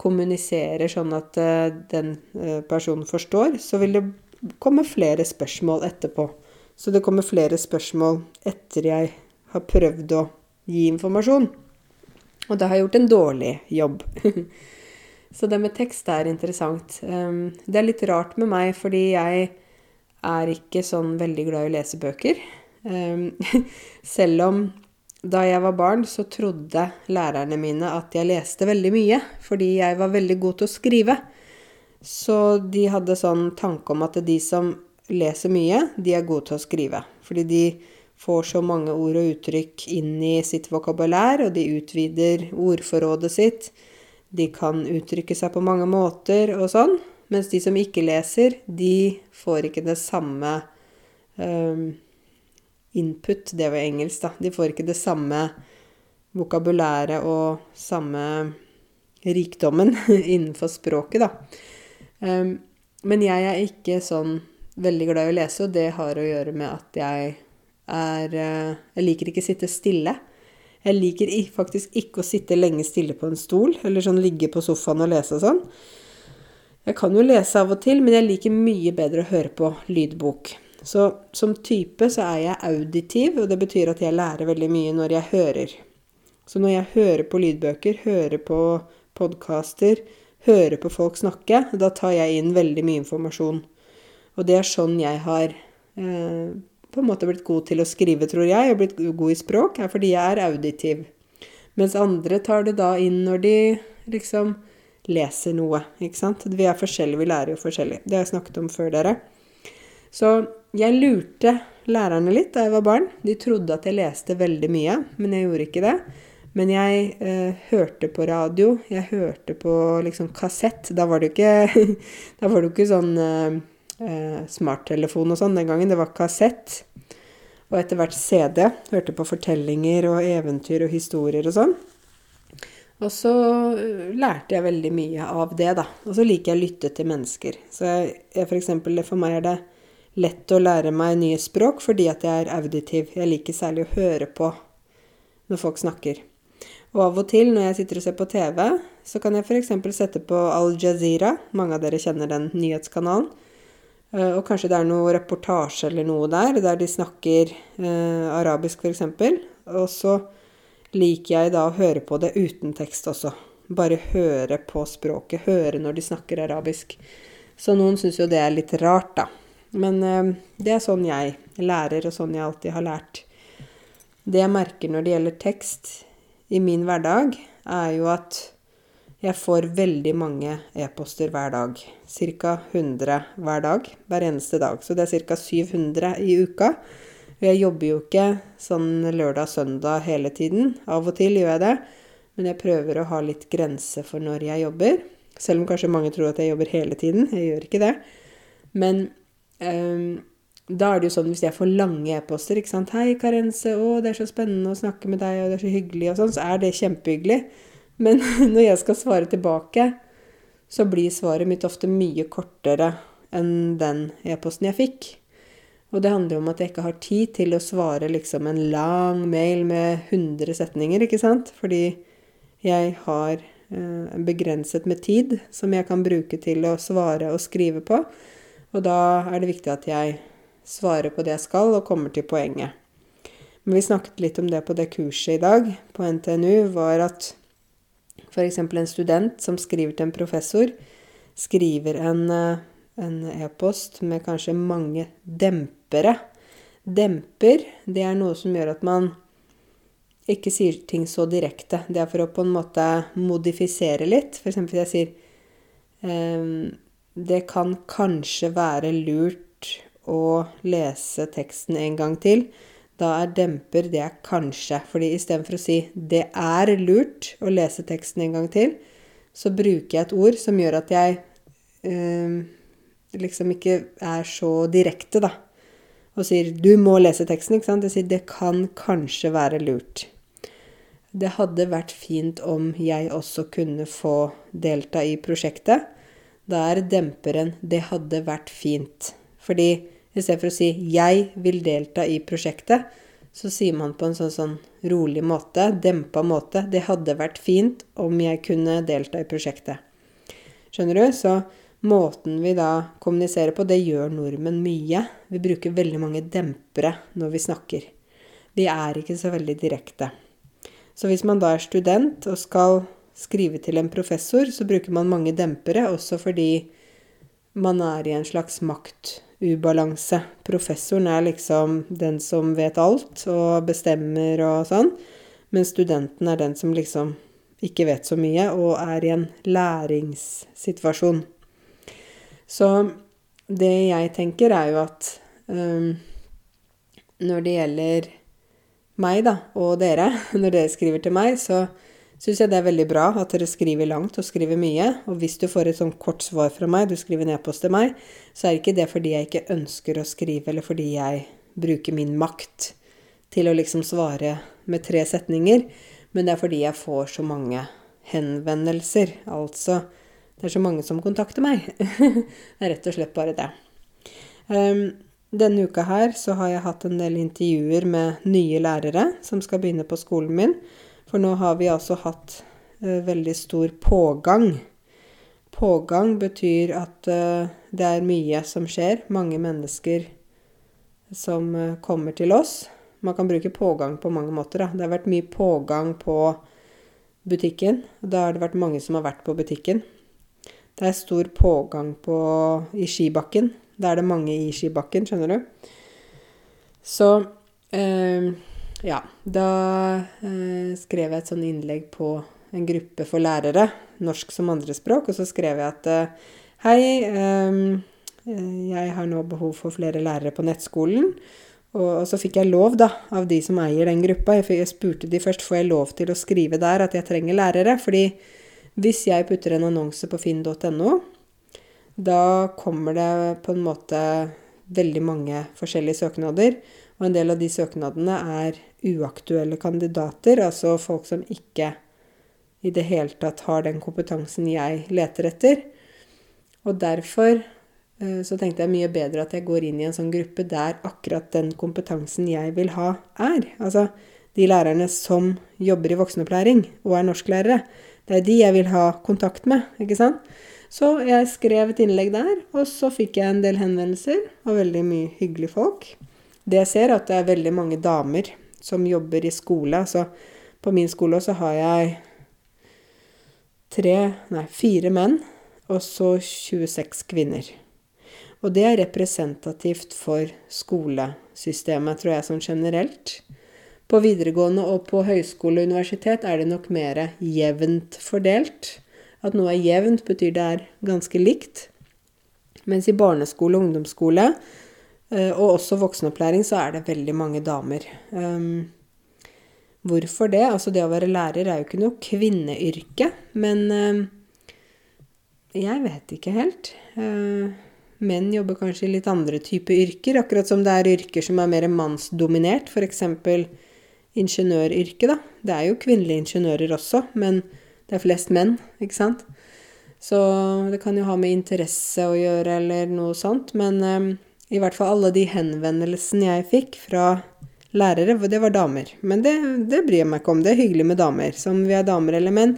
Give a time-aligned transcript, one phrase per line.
[0.00, 4.04] kommuniserer sånn at uh, den uh, personen forstår, så vil det
[4.62, 6.28] komme flere spørsmål etterpå.
[6.76, 9.12] Så det kommer flere spørsmål etter jeg
[9.54, 10.24] har prøvd å
[10.68, 11.46] gi informasjon.
[12.46, 14.02] Og da har jeg gjort en dårlig jobb.
[15.36, 17.00] Så det med tekst er interessant.
[17.04, 19.48] Ehm, det er litt rart med meg, fordi jeg
[20.26, 22.40] er ikke sånn veldig glad i å lese bøker.
[22.88, 23.26] Ehm,
[24.16, 24.60] selv om
[25.26, 29.98] da jeg var barn, så trodde lærerne mine at jeg leste veldig mye, fordi jeg
[29.98, 31.16] var veldig god til å skrive.
[32.06, 34.70] Så de hadde sånn tanke om at de som
[35.12, 37.02] leser mye, de er gode til å skrive.
[37.26, 37.64] Fordi de
[38.16, 43.68] får så mange ord og uttrykk inn i sitt vokabulær, og de utvider ordforrådet sitt.
[44.28, 46.96] De kan uttrykke seg på mange måter og sånn.
[47.32, 50.60] Mens de som ikke leser, de får ikke det samme
[51.36, 51.88] um,
[52.96, 54.30] input Det var engelsk, da.
[54.38, 55.48] De får ikke det samme
[56.36, 58.22] vokabulæret og samme
[59.26, 59.92] rikdommen
[60.34, 61.32] innenfor språket, da.
[62.22, 62.56] Um,
[63.06, 64.38] men jeg er ikke sånn
[64.76, 67.34] veldig glad i å lese, og det har å gjøre med at jeg
[67.86, 70.16] er eh, Jeg liker ikke å sitte stille.
[70.86, 74.62] Jeg liker faktisk ikke å sitte lenge stille på en stol, eller sånn ligge på
[74.62, 75.62] sofaen og lese og sånn.
[76.86, 79.72] Jeg kan jo lese av og til, men jeg liker mye bedre å høre på
[79.90, 80.52] lydbok.
[80.86, 84.92] Så som type så er jeg auditiv, og det betyr at jeg lærer veldig mye
[84.94, 85.74] når jeg hører.
[86.46, 88.60] Så når jeg hører på lydbøker, hører på
[89.18, 90.04] podkaster,
[90.46, 93.64] hører på folk snakke, da tar jeg inn veldig mye informasjon.
[94.36, 96.54] Og det er sånn jeg har eh,
[96.92, 99.80] på en måte blitt god til å skrive, tror jeg, og blitt god i språk,
[99.80, 101.04] er fordi jeg er auditiv.
[101.76, 103.56] Mens andre tar det da inn når de
[104.12, 104.54] liksom
[105.12, 106.46] leser noe, ikke sant.
[106.48, 108.00] Vi er forskjellige, vi lærer jo forskjellig.
[108.04, 109.16] Det har jeg snakket om før dere.
[110.14, 110.32] Så
[110.76, 111.58] jeg lurte
[111.90, 113.10] lærerne litt da jeg var barn.
[113.22, 115.94] De trodde at jeg leste veldig mye, men jeg gjorde ikke det.
[116.56, 119.72] Men jeg eh, hørte på radio, jeg hørte på
[120.06, 120.88] liksom kassett.
[120.96, 121.88] Da var det jo ikke,
[122.70, 123.58] ikke sånn eh,
[124.02, 125.90] eh, smarttelefon og sånn den gangen.
[125.90, 126.82] Det var kassett.
[127.70, 128.62] Og etter hvert CD.
[128.92, 131.76] Hørte på fortellinger og eventyr og historier og sånn.
[133.04, 133.32] Og så
[133.76, 135.86] eh, lærte jeg veldig mye av det, da.
[136.06, 137.58] Og så liker jeg å lytte til mennesker.
[137.72, 139.56] Så jeg, for eksempel, for meg er det
[140.16, 143.12] lett å lære meg nye språk fordi at jeg er auditiv.
[143.12, 144.48] Jeg liker særlig å høre på
[145.52, 146.22] når folk snakker.
[146.96, 148.62] Og av og til når jeg sitter og ser på TV,
[149.04, 149.74] så kan jeg f.eks.
[149.92, 151.34] sette på Al Jazeera.
[151.52, 153.28] Mange av dere kjenner den nyhetskanalen.
[154.14, 158.84] Eh, og kanskje det er noe reportasje eller noe der, der de snakker eh, arabisk
[158.84, 159.02] f.eks.
[159.74, 160.16] Og så
[160.96, 163.32] liker jeg da å høre på det uten tekst også.
[163.66, 165.46] Bare høre på språket.
[165.48, 166.94] Høre når de snakker arabisk.
[167.58, 169.26] Så noen syns jo det er litt rart, da.
[169.76, 173.24] Men eh, det er sånn jeg lærer, og sånn jeg alltid har lært.
[174.26, 175.90] Det jeg merker når det gjelder tekst
[176.50, 177.36] i min hverdag,
[177.66, 178.38] er jo at
[179.26, 181.80] jeg får veldig mange e-poster hver dag.
[182.06, 182.52] Ca.
[182.72, 183.88] 100 hver dag.
[184.06, 184.82] Hver eneste dag.
[184.84, 185.36] Så det er ca.
[185.40, 186.74] 700 i uka.
[187.42, 188.26] Jeg jobber jo ikke
[188.60, 190.76] sånn lørdag-søndag hele tiden.
[190.86, 191.74] Av og til gjør jeg det.
[192.36, 195.02] Men jeg prøver å ha litt grense for når jeg jobber.
[195.36, 197.28] Selv om kanskje mange tror at jeg jobber hele tiden.
[197.32, 197.92] Jeg gjør ikke det.
[198.76, 199.06] Men
[199.60, 200.08] um,
[200.66, 202.94] da er det jo sånn hvis jeg får lange e-poster ikke sant?
[202.94, 203.74] 'Hei, Karense.
[203.74, 206.20] Å, det er så spennende å snakke med deg, og det er så hyggelig', og
[206.20, 207.40] sånn, så er det kjempehyggelig.
[208.02, 208.22] Men
[208.54, 209.90] når jeg skal svare tilbake,
[210.68, 212.94] så blir svaret mitt ofte mye kortere
[213.34, 215.08] enn den e-posten jeg fikk.
[215.94, 218.58] Og det handler jo om at jeg ikke har tid til å svare liksom en
[218.72, 221.52] lang mail med 100 setninger, ikke sant?
[221.54, 221.96] Fordi
[222.66, 227.84] jeg har eh, begrenset med tid som jeg kan bruke til å svare og skrive
[227.86, 228.02] på.
[228.74, 228.98] Og da
[229.30, 230.18] er det viktig at jeg
[230.66, 232.74] svarer på det jeg skal, og kommer til poenget.
[233.64, 237.32] Men vi snakket litt om det på det kurset i dag på NTNU, var at
[238.30, 238.58] f.eks.
[238.58, 240.72] en student som skriver til en professor,
[241.36, 242.24] skriver en
[242.96, 246.16] e-post e med kanskje mange dempere.
[246.86, 249.10] Demper, det er noe som gjør at man
[250.30, 251.84] ikke sier ting så direkte.
[251.88, 252.86] Det er for å på en måte
[253.18, 254.40] modifisere litt.
[254.40, 254.58] F.eks.
[254.58, 255.12] hvis jeg sier
[256.06, 256.76] ehm,
[257.14, 259.70] Det kan kanskje være lurt
[260.06, 262.46] å lese teksten en gang til.
[262.96, 264.80] Da er demper det er kanskje.
[264.88, 268.76] fordi istedenfor å si 'det er lurt å lese teksten en gang til',
[269.34, 271.18] så bruker jeg et ord som gjør at jeg
[271.84, 272.44] eh,
[273.12, 275.30] liksom ikke er så direkte, da.
[276.16, 277.82] Og sier 'du må lese teksten', ikke sant.
[277.82, 280.06] Jeg sier 'det kan kanskje være lurt'.
[281.12, 285.86] Det hadde vært fint om jeg også kunne få delta i prosjektet.
[286.48, 289.12] Da er demperen 'det hadde vært fint'.
[289.38, 289.84] Fordi
[290.16, 292.86] i stedet for å si 'jeg vil delta i prosjektet',
[293.32, 297.84] så sier man på en sånn, sånn rolig måte, dempa måte 'Det hadde vært fint
[297.96, 299.78] om jeg kunne delta i prosjektet'.
[300.72, 301.12] Skjønner du?
[301.12, 301.44] Så
[301.82, 305.06] måten vi da kommuniserer på, det gjør nordmenn mye.
[305.28, 307.82] Vi bruker veldig mange dempere når vi snakker.
[308.54, 310.10] Vi er ikke så veldig direkte.
[310.94, 315.08] Så hvis man da er student og skal skrive til en professor, så bruker man
[315.08, 316.68] mange dempere, også fordi
[317.54, 320.20] man er i en slags makt ubalanse.
[320.46, 324.92] Professoren er liksom den som vet alt og bestemmer og sånn,
[325.54, 327.14] men studenten er den som liksom
[327.64, 331.22] ikke vet så mye og er i en læringssituasjon.
[332.46, 332.68] Så
[333.46, 335.10] det jeg tenker, er jo at
[335.46, 335.94] um,
[337.22, 338.08] når det gjelder
[339.02, 341.66] meg, da, og dere, når dere skriver til meg, så
[342.22, 344.88] syns jeg det er veldig bra at dere skriver langt og skriver mye.
[345.10, 347.74] Og hvis du får et sånn kort svar fra meg, du skriver en e-post til
[347.74, 347.94] meg,
[348.36, 352.16] så er ikke det fordi jeg ikke ønsker å skrive, eller fordi jeg bruker min
[352.20, 352.72] makt
[353.32, 354.36] til å liksom svare
[354.70, 355.66] med tre setninger,
[356.16, 357.66] men det er fordi jeg får så mange
[358.12, 359.12] henvendelser.
[359.28, 359.82] Altså
[360.36, 361.64] det er så mange som kontakter meg.
[361.78, 363.48] det er rett og slett bare det.
[364.52, 364.88] Um,
[365.36, 369.62] denne uka her så har jeg hatt en del intervjuer med nye lærere som skal
[369.62, 370.54] begynne på skolen min.
[371.06, 372.40] For nå har vi altså hatt
[372.82, 374.50] uh, veldig stor pågang.
[375.56, 379.06] Pågang betyr at uh, det er mye som skjer.
[379.14, 380.08] Mange mennesker
[381.14, 382.64] som uh, kommer til oss.
[383.06, 384.64] Man kan bruke pågang på mange måter.
[384.64, 384.70] Da.
[384.74, 386.18] Det har vært mye pågang på
[387.26, 387.84] butikken.
[388.00, 389.82] Da har det vært mange som har vært på butikken.
[390.76, 392.16] Det er stor pågang på,
[392.76, 393.52] i skibakken.
[393.80, 395.70] Da er det mange i skibakken, skjønner du.
[396.86, 397.08] Så
[397.72, 398.28] eh,
[398.84, 399.48] ja, da
[400.20, 402.18] eh, skrev jeg et sånn innlegg på
[402.56, 403.70] en gruppe for lærere,
[404.04, 406.30] norsk som andrespråk, og så skrev jeg at eh,
[406.66, 407.60] hei, ehm,
[408.28, 411.10] eh, jeg har nå behov for flere lærere på nettskolen.
[411.76, 414.38] Og, og, så fikk jeg lov, da, av de som eier den gruppa.
[414.38, 417.36] Jeg, jeg spurte de først får jeg lov til å skrive der at jeg trenger
[417.36, 417.76] lærere.
[417.82, 418.08] fordi
[418.76, 420.98] hvis jeg putter en annonse på finn.no,
[421.96, 423.12] da kommer det
[423.44, 424.00] på en måte
[424.66, 426.58] veldig mange forskjellige søknader.
[426.98, 431.74] Og en del av de søknadene er uaktuelle kandidater, altså folk som ikke
[432.66, 435.62] i det hele tatt har den kompetansen jeg leter etter.
[436.66, 440.10] Og derfor eh, så tenkte jeg mye bedre at jeg går inn i en sånn
[440.14, 443.52] gruppe der akkurat den kompetansen jeg vil ha, er.
[443.60, 443.88] Altså
[444.36, 447.60] de lærerne som jobber i voksenopplæring og er norsklærere.
[448.06, 450.20] Det er de jeg vil ha kontakt med, ikke sant.
[450.72, 454.82] Så jeg skrev et innlegg der, og så fikk jeg en del henvendelser og veldig
[454.86, 455.92] mye hyggelige folk.
[456.46, 458.30] Det jeg ser, er at det er veldig mange damer
[458.62, 459.82] som jobber i skole.
[459.86, 460.06] Så
[460.62, 461.94] på min skole så har jeg
[463.74, 463.96] tre,
[464.34, 465.20] nei, fire menn
[465.66, 467.48] og så 26 kvinner.
[468.44, 473.20] Og det er representativt for skolesystemet, tror jeg, sånn generelt.
[473.90, 478.76] På videregående og på høyskole og universitet er det nok mer jevnt fordelt.
[479.26, 481.66] At noe er jevnt, betyr det er ganske likt.
[482.70, 484.30] Mens i barneskole og ungdomsskole
[485.14, 487.86] Eh, og også voksenopplæring så er det veldig mange damer.
[488.10, 488.72] Um,
[489.86, 490.42] Hvorfor det?
[490.42, 494.00] Altså, det å være lærer er jo ikke noe kvinneyrke, men eh,
[495.62, 496.72] jeg vet ikke helt.
[496.98, 497.52] Eh,
[498.02, 501.52] menn jobber kanskje i litt andre typer yrker, akkurat som det er yrker som er
[501.52, 503.04] mer mannsdominert, f.eks.
[504.18, 505.20] ingeniøryrket, da.
[505.46, 507.44] Det er jo kvinnelige ingeniører også, men
[507.86, 509.24] det er flest menn, ikke sant?
[510.02, 510.18] Så
[510.70, 514.10] det kan jo ha med interesse å gjøre eller noe sånt, men eh,
[514.54, 517.06] i hvert fall alle de henvendelsene jeg fikk fra
[517.76, 518.90] lærere, det var damer.
[519.00, 519.34] Men det,
[519.70, 520.42] det bryr jeg meg ikke om.
[520.44, 521.32] Det er hyggelig med damer.
[521.38, 522.54] som vi er damer eller menn.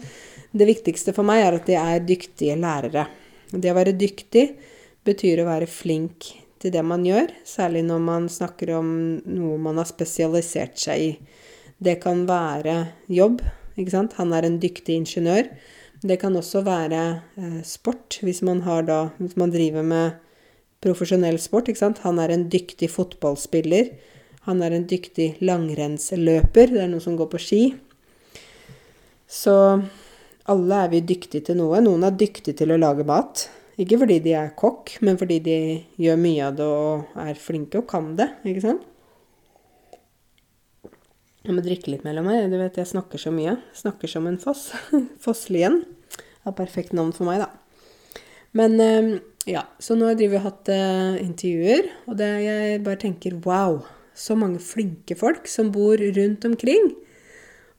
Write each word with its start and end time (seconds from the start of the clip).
Det 0.50 0.68
viktigste 0.68 1.14
for 1.16 1.28
meg 1.28 1.44
er 1.44 1.56
at 1.58 1.68
de 1.68 1.78
er 1.78 2.04
dyktige 2.04 2.56
lærere. 2.61 3.06
Det 3.50 3.73
å 3.73 3.78
være 3.78 3.97
dyktig 3.97 4.44
betyr 5.08 5.42
å 5.42 5.49
være 5.49 5.68
flink 5.70 6.32
til 6.58 6.73
det 6.75 6.82
man 6.85 7.04
gjør, 7.06 7.30
særlig 7.47 7.85
når 7.87 8.00
man 8.02 8.28
snakker 8.32 8.75
om 8.78 8.88
noe 9.25 9.58
man 9.62 9.78
har 9.80 9.88
spesialisert 9.88 10.78
seg 10.80 11.04
i. 11.04 11.11
Det 11.78 11.97
kan 12.02 12.25
være 12.28 12.80
jobb. 13.12 13.40
Han 14.18 14.32
er 14.32 14.47
en 14.47 14.58
dyktig 14.61 14.94
ingeniør. 14.99 15.49
Det 16.02 16.18
kan 16.20 16.37
også 16.37 16.62
være 16.62 17.23
eh, 17.38 17.62
sport, 17.62 18.20
hvis 18.23 18.42
man, 18.42 18.61
da, 18.87 19.08
hvis 19.18 19.37
man 19.37 19.50
driver 19.50 19.82
med 19.82 20.11
profesjonell 20.80 21.38
sport. 21.38 21.70
Han 22.02 22.18
er 22.18 22.28
en 22.28 22.49
dyktig 22.50 22.90
fotballspiller. 22.90 23.90
Han 24.47 24.62
er 24.62 24.73
en 24.73 24.87
dyktig 24.87 25.37
langrennsløper. 25.40 26.75
Det 26.75 26.82
er 26.82 26.88
noen 26.88 27.02
som 27.02 27.16
går 27.18 27.30
på 27.32 27.38
ski. 27.42 27.62
Så 29.28 29.54
alle 30.49 30.82
er 30.85 30.92
vi 30.92 31.00
dyktige 31.04 31.44
til 31.44 31.58
noe. 31.58 31.80
Noen 31.85 32.06
er 32.06 32.14
dyktige 32.16 32.56
til 32.56 32.73
å 32.73 32.78
lage 32.80 33.04
mat. 33.04 33.49
Ikke 33.78 33.99
fordi 34.00 34.18
de 34.25 34.32
er 34.35 34.54
kokk, 34.58 34.97
men 35.06 35.18
fordi 35.20 35.38
de 35.44 35.58
gjør 36.02 36.16
mye 36.18 36.47
av 36.47 36.56
det 36.58 36.66
og 36.66 37.18
er 37.23 37.38
flinke 37.38 37.82
og 37.82 37.90
kan 37.90 38.14
det. 38.18 38.30
Ikke 38.49 38.64
sant? 38.64 38.87
Jeg 41.48 41.56
må 41.56 41.62
drikke 41.64 41.88
litt 41.88 42.02
mellom 42.04 42.26
meg. 42.28 42.50
Du 42.52 42.58
vet, 42.60 42.76
jeg 42.76 42.90
snakker 42.90 43.20
så 43.22 43.30
mye. 43.32 43.54
Snakker 43.72 44.10
som 44.12 44.26
en 44.28 44.36
foss. 44.36 44.66
Fosslien. 45.24 45.80
Det 46.12 46.50
er 46.52 46.56
perfekt 46.58 46.92
navn 46.92 47.14
for 47.16 47.24
meg, 47.24 47.40
da. 47.40 47.48
Men 48.58 48.76
eh, 48.84 49.08
ja, 49.48 49.62
så 49.80 49.96
nå 49.96 50.10
har 50.10 50.20
jeg 50.20 50.42
hatt 50.44 50.68
uh, 50.68 51.16
intervjuer, 51.22 51.88
og 52.04 52.18
det, 52.20 52.28
jeg 52.44 52.82
bare 52.84 53.00
tenker 53.00 53.38
wow, 53.46 53.78
så 54.12 54.36
mange 54.36 54.60
flinke 54.60 55.16
folk 55.16 55.48
som 55.48 55.70
bor 55.72 55.96
rundt 55.96 56.44
omkring, 56.44 56.90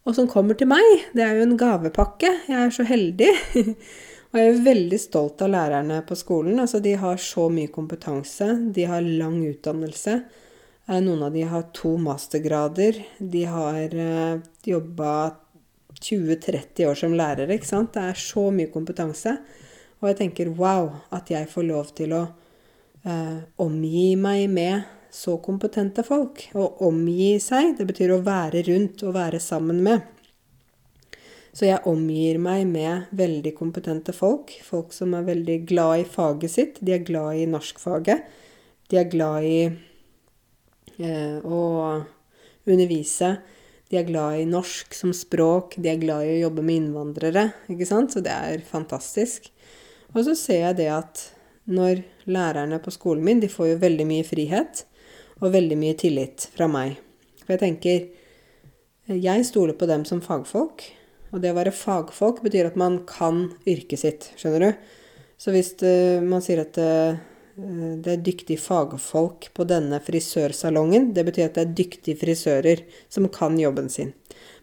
og 0.01 0.17
som 0.17 0.29
kommer 0.31 0.57
til 0.57 0.71
meg. 0.71 1.05
Det 1.13 1.21
er 1.27 1.38
jo 1.38 1.45
en 1.45 1.57
gavepakke. 1.61 2.33
Jeg 2.49 2.57
er 2.63 2.73
så 2.73 2.88
heldig. 2.89 3.29
og 4.31 4.41
jeg 4.41 4.49
er 4.49 4.61
veldig 4.65 5.01
stolt 5.05 5.45
av 5.45 5.53
lærerne 5.53 6.01
på 6.09 6.17
skolen. 6.17 6.57
Altså, 6.57 6.81
de 6.81 6.97
har 6.97 7.21
så 7.21 7.51
mye 7.53 7.69
kompetanse. 7.69 8.49
De 8.73 8.89
har 8.89 9.05
lang 9.05 9.43
utdannelse. 9.45 10.23
Eh, 10.89 11.01
noen 11.01 11.24
av 11.24 11.34
de 11.34 11.43
har 11.46 11.67
to 11.74 11.93
mastergrader. 12.01 12.98
De 13.17 13.43
har 13.46 13.96
uh, 13.96 14.39
jobba 14.65 15.36
20-30 16.01 16.86
år 16.89 16.96
som 16.98 17.13
lærere, 17.13 17.53
ikke 17.53 17.69
sant. 17.69 17.93
Det 17.93 18.05
er 18.10 18.17
så 18.17 18.48
mye 18.55 18.72
kompetanse. 18.74 19.36
Og 20.00 20.08
jeg 20.10 20.17
tenker 20.22 20.53
wow, 20.58 20.89
at 21.13 21.29
jeg 21.29 21.50
får 21.51 21.65
lov 21.67 21.89
til 21.98 22.13
å 22.15 22.22
eh, 23.03 23.41
omgi 23.60 24.13
meg 24.15 24.46
med 24.48 24.86
så 25.12 25.36
kompetente 25.43 26.05
folk. 26.08 26.46
Å 26.55 26.69
omgi 26.88 27.34
seg, 27.43 27.74
det 27.75 27.84
betyr 27.89 28.13
å 28.15 28.22
være 28.24 28.63
rundt 28.69 29.03
og 29.03 29.17
være 29.17 29.41
sammen 29.43 29.81
med. 29.84 30.08
Så 31.51 31.67
jeg 31.67 31.84
omgir 31.89 32.39
meg 32.39 32.63
med 32.72 33.12
veldig 33.19 33.51
kompetente 33.58 34.15
folk. 34.15 34.55
Folk 34.63 34.96
som 34.96 35.17
er 35.17 35.27
veldig 35.27 35.60
glad 35.67 36.06
i 36.06 36.08
faget 36.08 36.56
sitt. 36.56 36.80
De 36.80 36.95
er 36.95 37.04
glad 37.04 37.41
i 37.41 37.49
norskfaget. 37.52 38.23
De 38.88 39.04
er 39.04 39.12
glad 39.12 39.49
i 39.52 39.60
eh, 40.99 41.39
å 41.43 41.62
undervise. 42.69 43.33
De 43.89 43.97
er 43.97 44.05
glad 44.05 44.38
i 44.39 44.47
norsk 44.49 44.93
som 44.93 45.13
språk. 45.15 45.79
De 45.81 45.89
er 45.89 46.01
glad 46.01 46.27
i 46.27 46.35
å 46.35 46.43
jobbe 46.45 46.65
med 46.65 46.83
innvandrere. 46.83 47.49
ikke 47.71 47.88
sant? 47.89 48.13
Så 48.13 48.21
det 48.25 48.35
er 48.35 48.62
fantastisk. 48.65 49.49
Og 50.13 50.23
så 50.27 50.35
ser 50.38 50.63
jeg 50.67 50.79
det 50.83 50.89
at 50.93 51.25
når 51.69 52.03
lærerne 52.29 52.79
på 52.81 52.93
skolen 52.93 53.25
min, 53.25 53.41
de 53.41 53.49
får 53.49 53.73
jo 53.73 53.81
veldig 53.81 54.05
mye 54.09 54.25
frihet 54.25 54.83
og 55.39 55.53
veldig 55.53 55.77
mye 55.79 55.97
tillit 55.97 56.49
fra 56.53 56.67
meg. 56.69 56.97
For 57.45 57.55
jeg 57.55 57.65
tenker 57.65 58.07
Jeg 59.09 59.45
stoler 59.47 59.73
på 59.73 59.88
dem 59.89 60.03
som 60.05 60.21
fagfolk. 60.21 60.83
Og 61.33 61.41
det 61.41 61.49
å 61.49 61.57
være 61.57 61.73
fagfolk 61.73 62.43
betyr 62.45 62.67
at 62.69 62.75
man 62.77 62.99
kan 63.09 63.47
yrket 63.65 64.01
sitt, 64.01 64.27
skjønner 64.38 64.62
du. 64.62 64.89
Så 65.41 65.53
hvis 65.55 65.71
uh, 65.81 66.21
man 66.21 66.43
sier 66.45 66.62
at 66.62 66.77
det 67.60 68.13
er 68.13 68.22
dyktige 68.24 68.62
fagfolk 68.62 69.50
på 69.58 69.65
denne 69.67 70.00
frisørsalongen, 70.04 71.12
det 71.15 71.26
betyr 71.28 71.50
at 71.50 71.58
det 71.58 71.65
er 71.65 71.76
dyktige 71.82 72.19
frisører 72.19 72.84
som 73.12 73.28
kan 73.34 73.58
jobben 73.60 73.89
sin. 73.91 74.13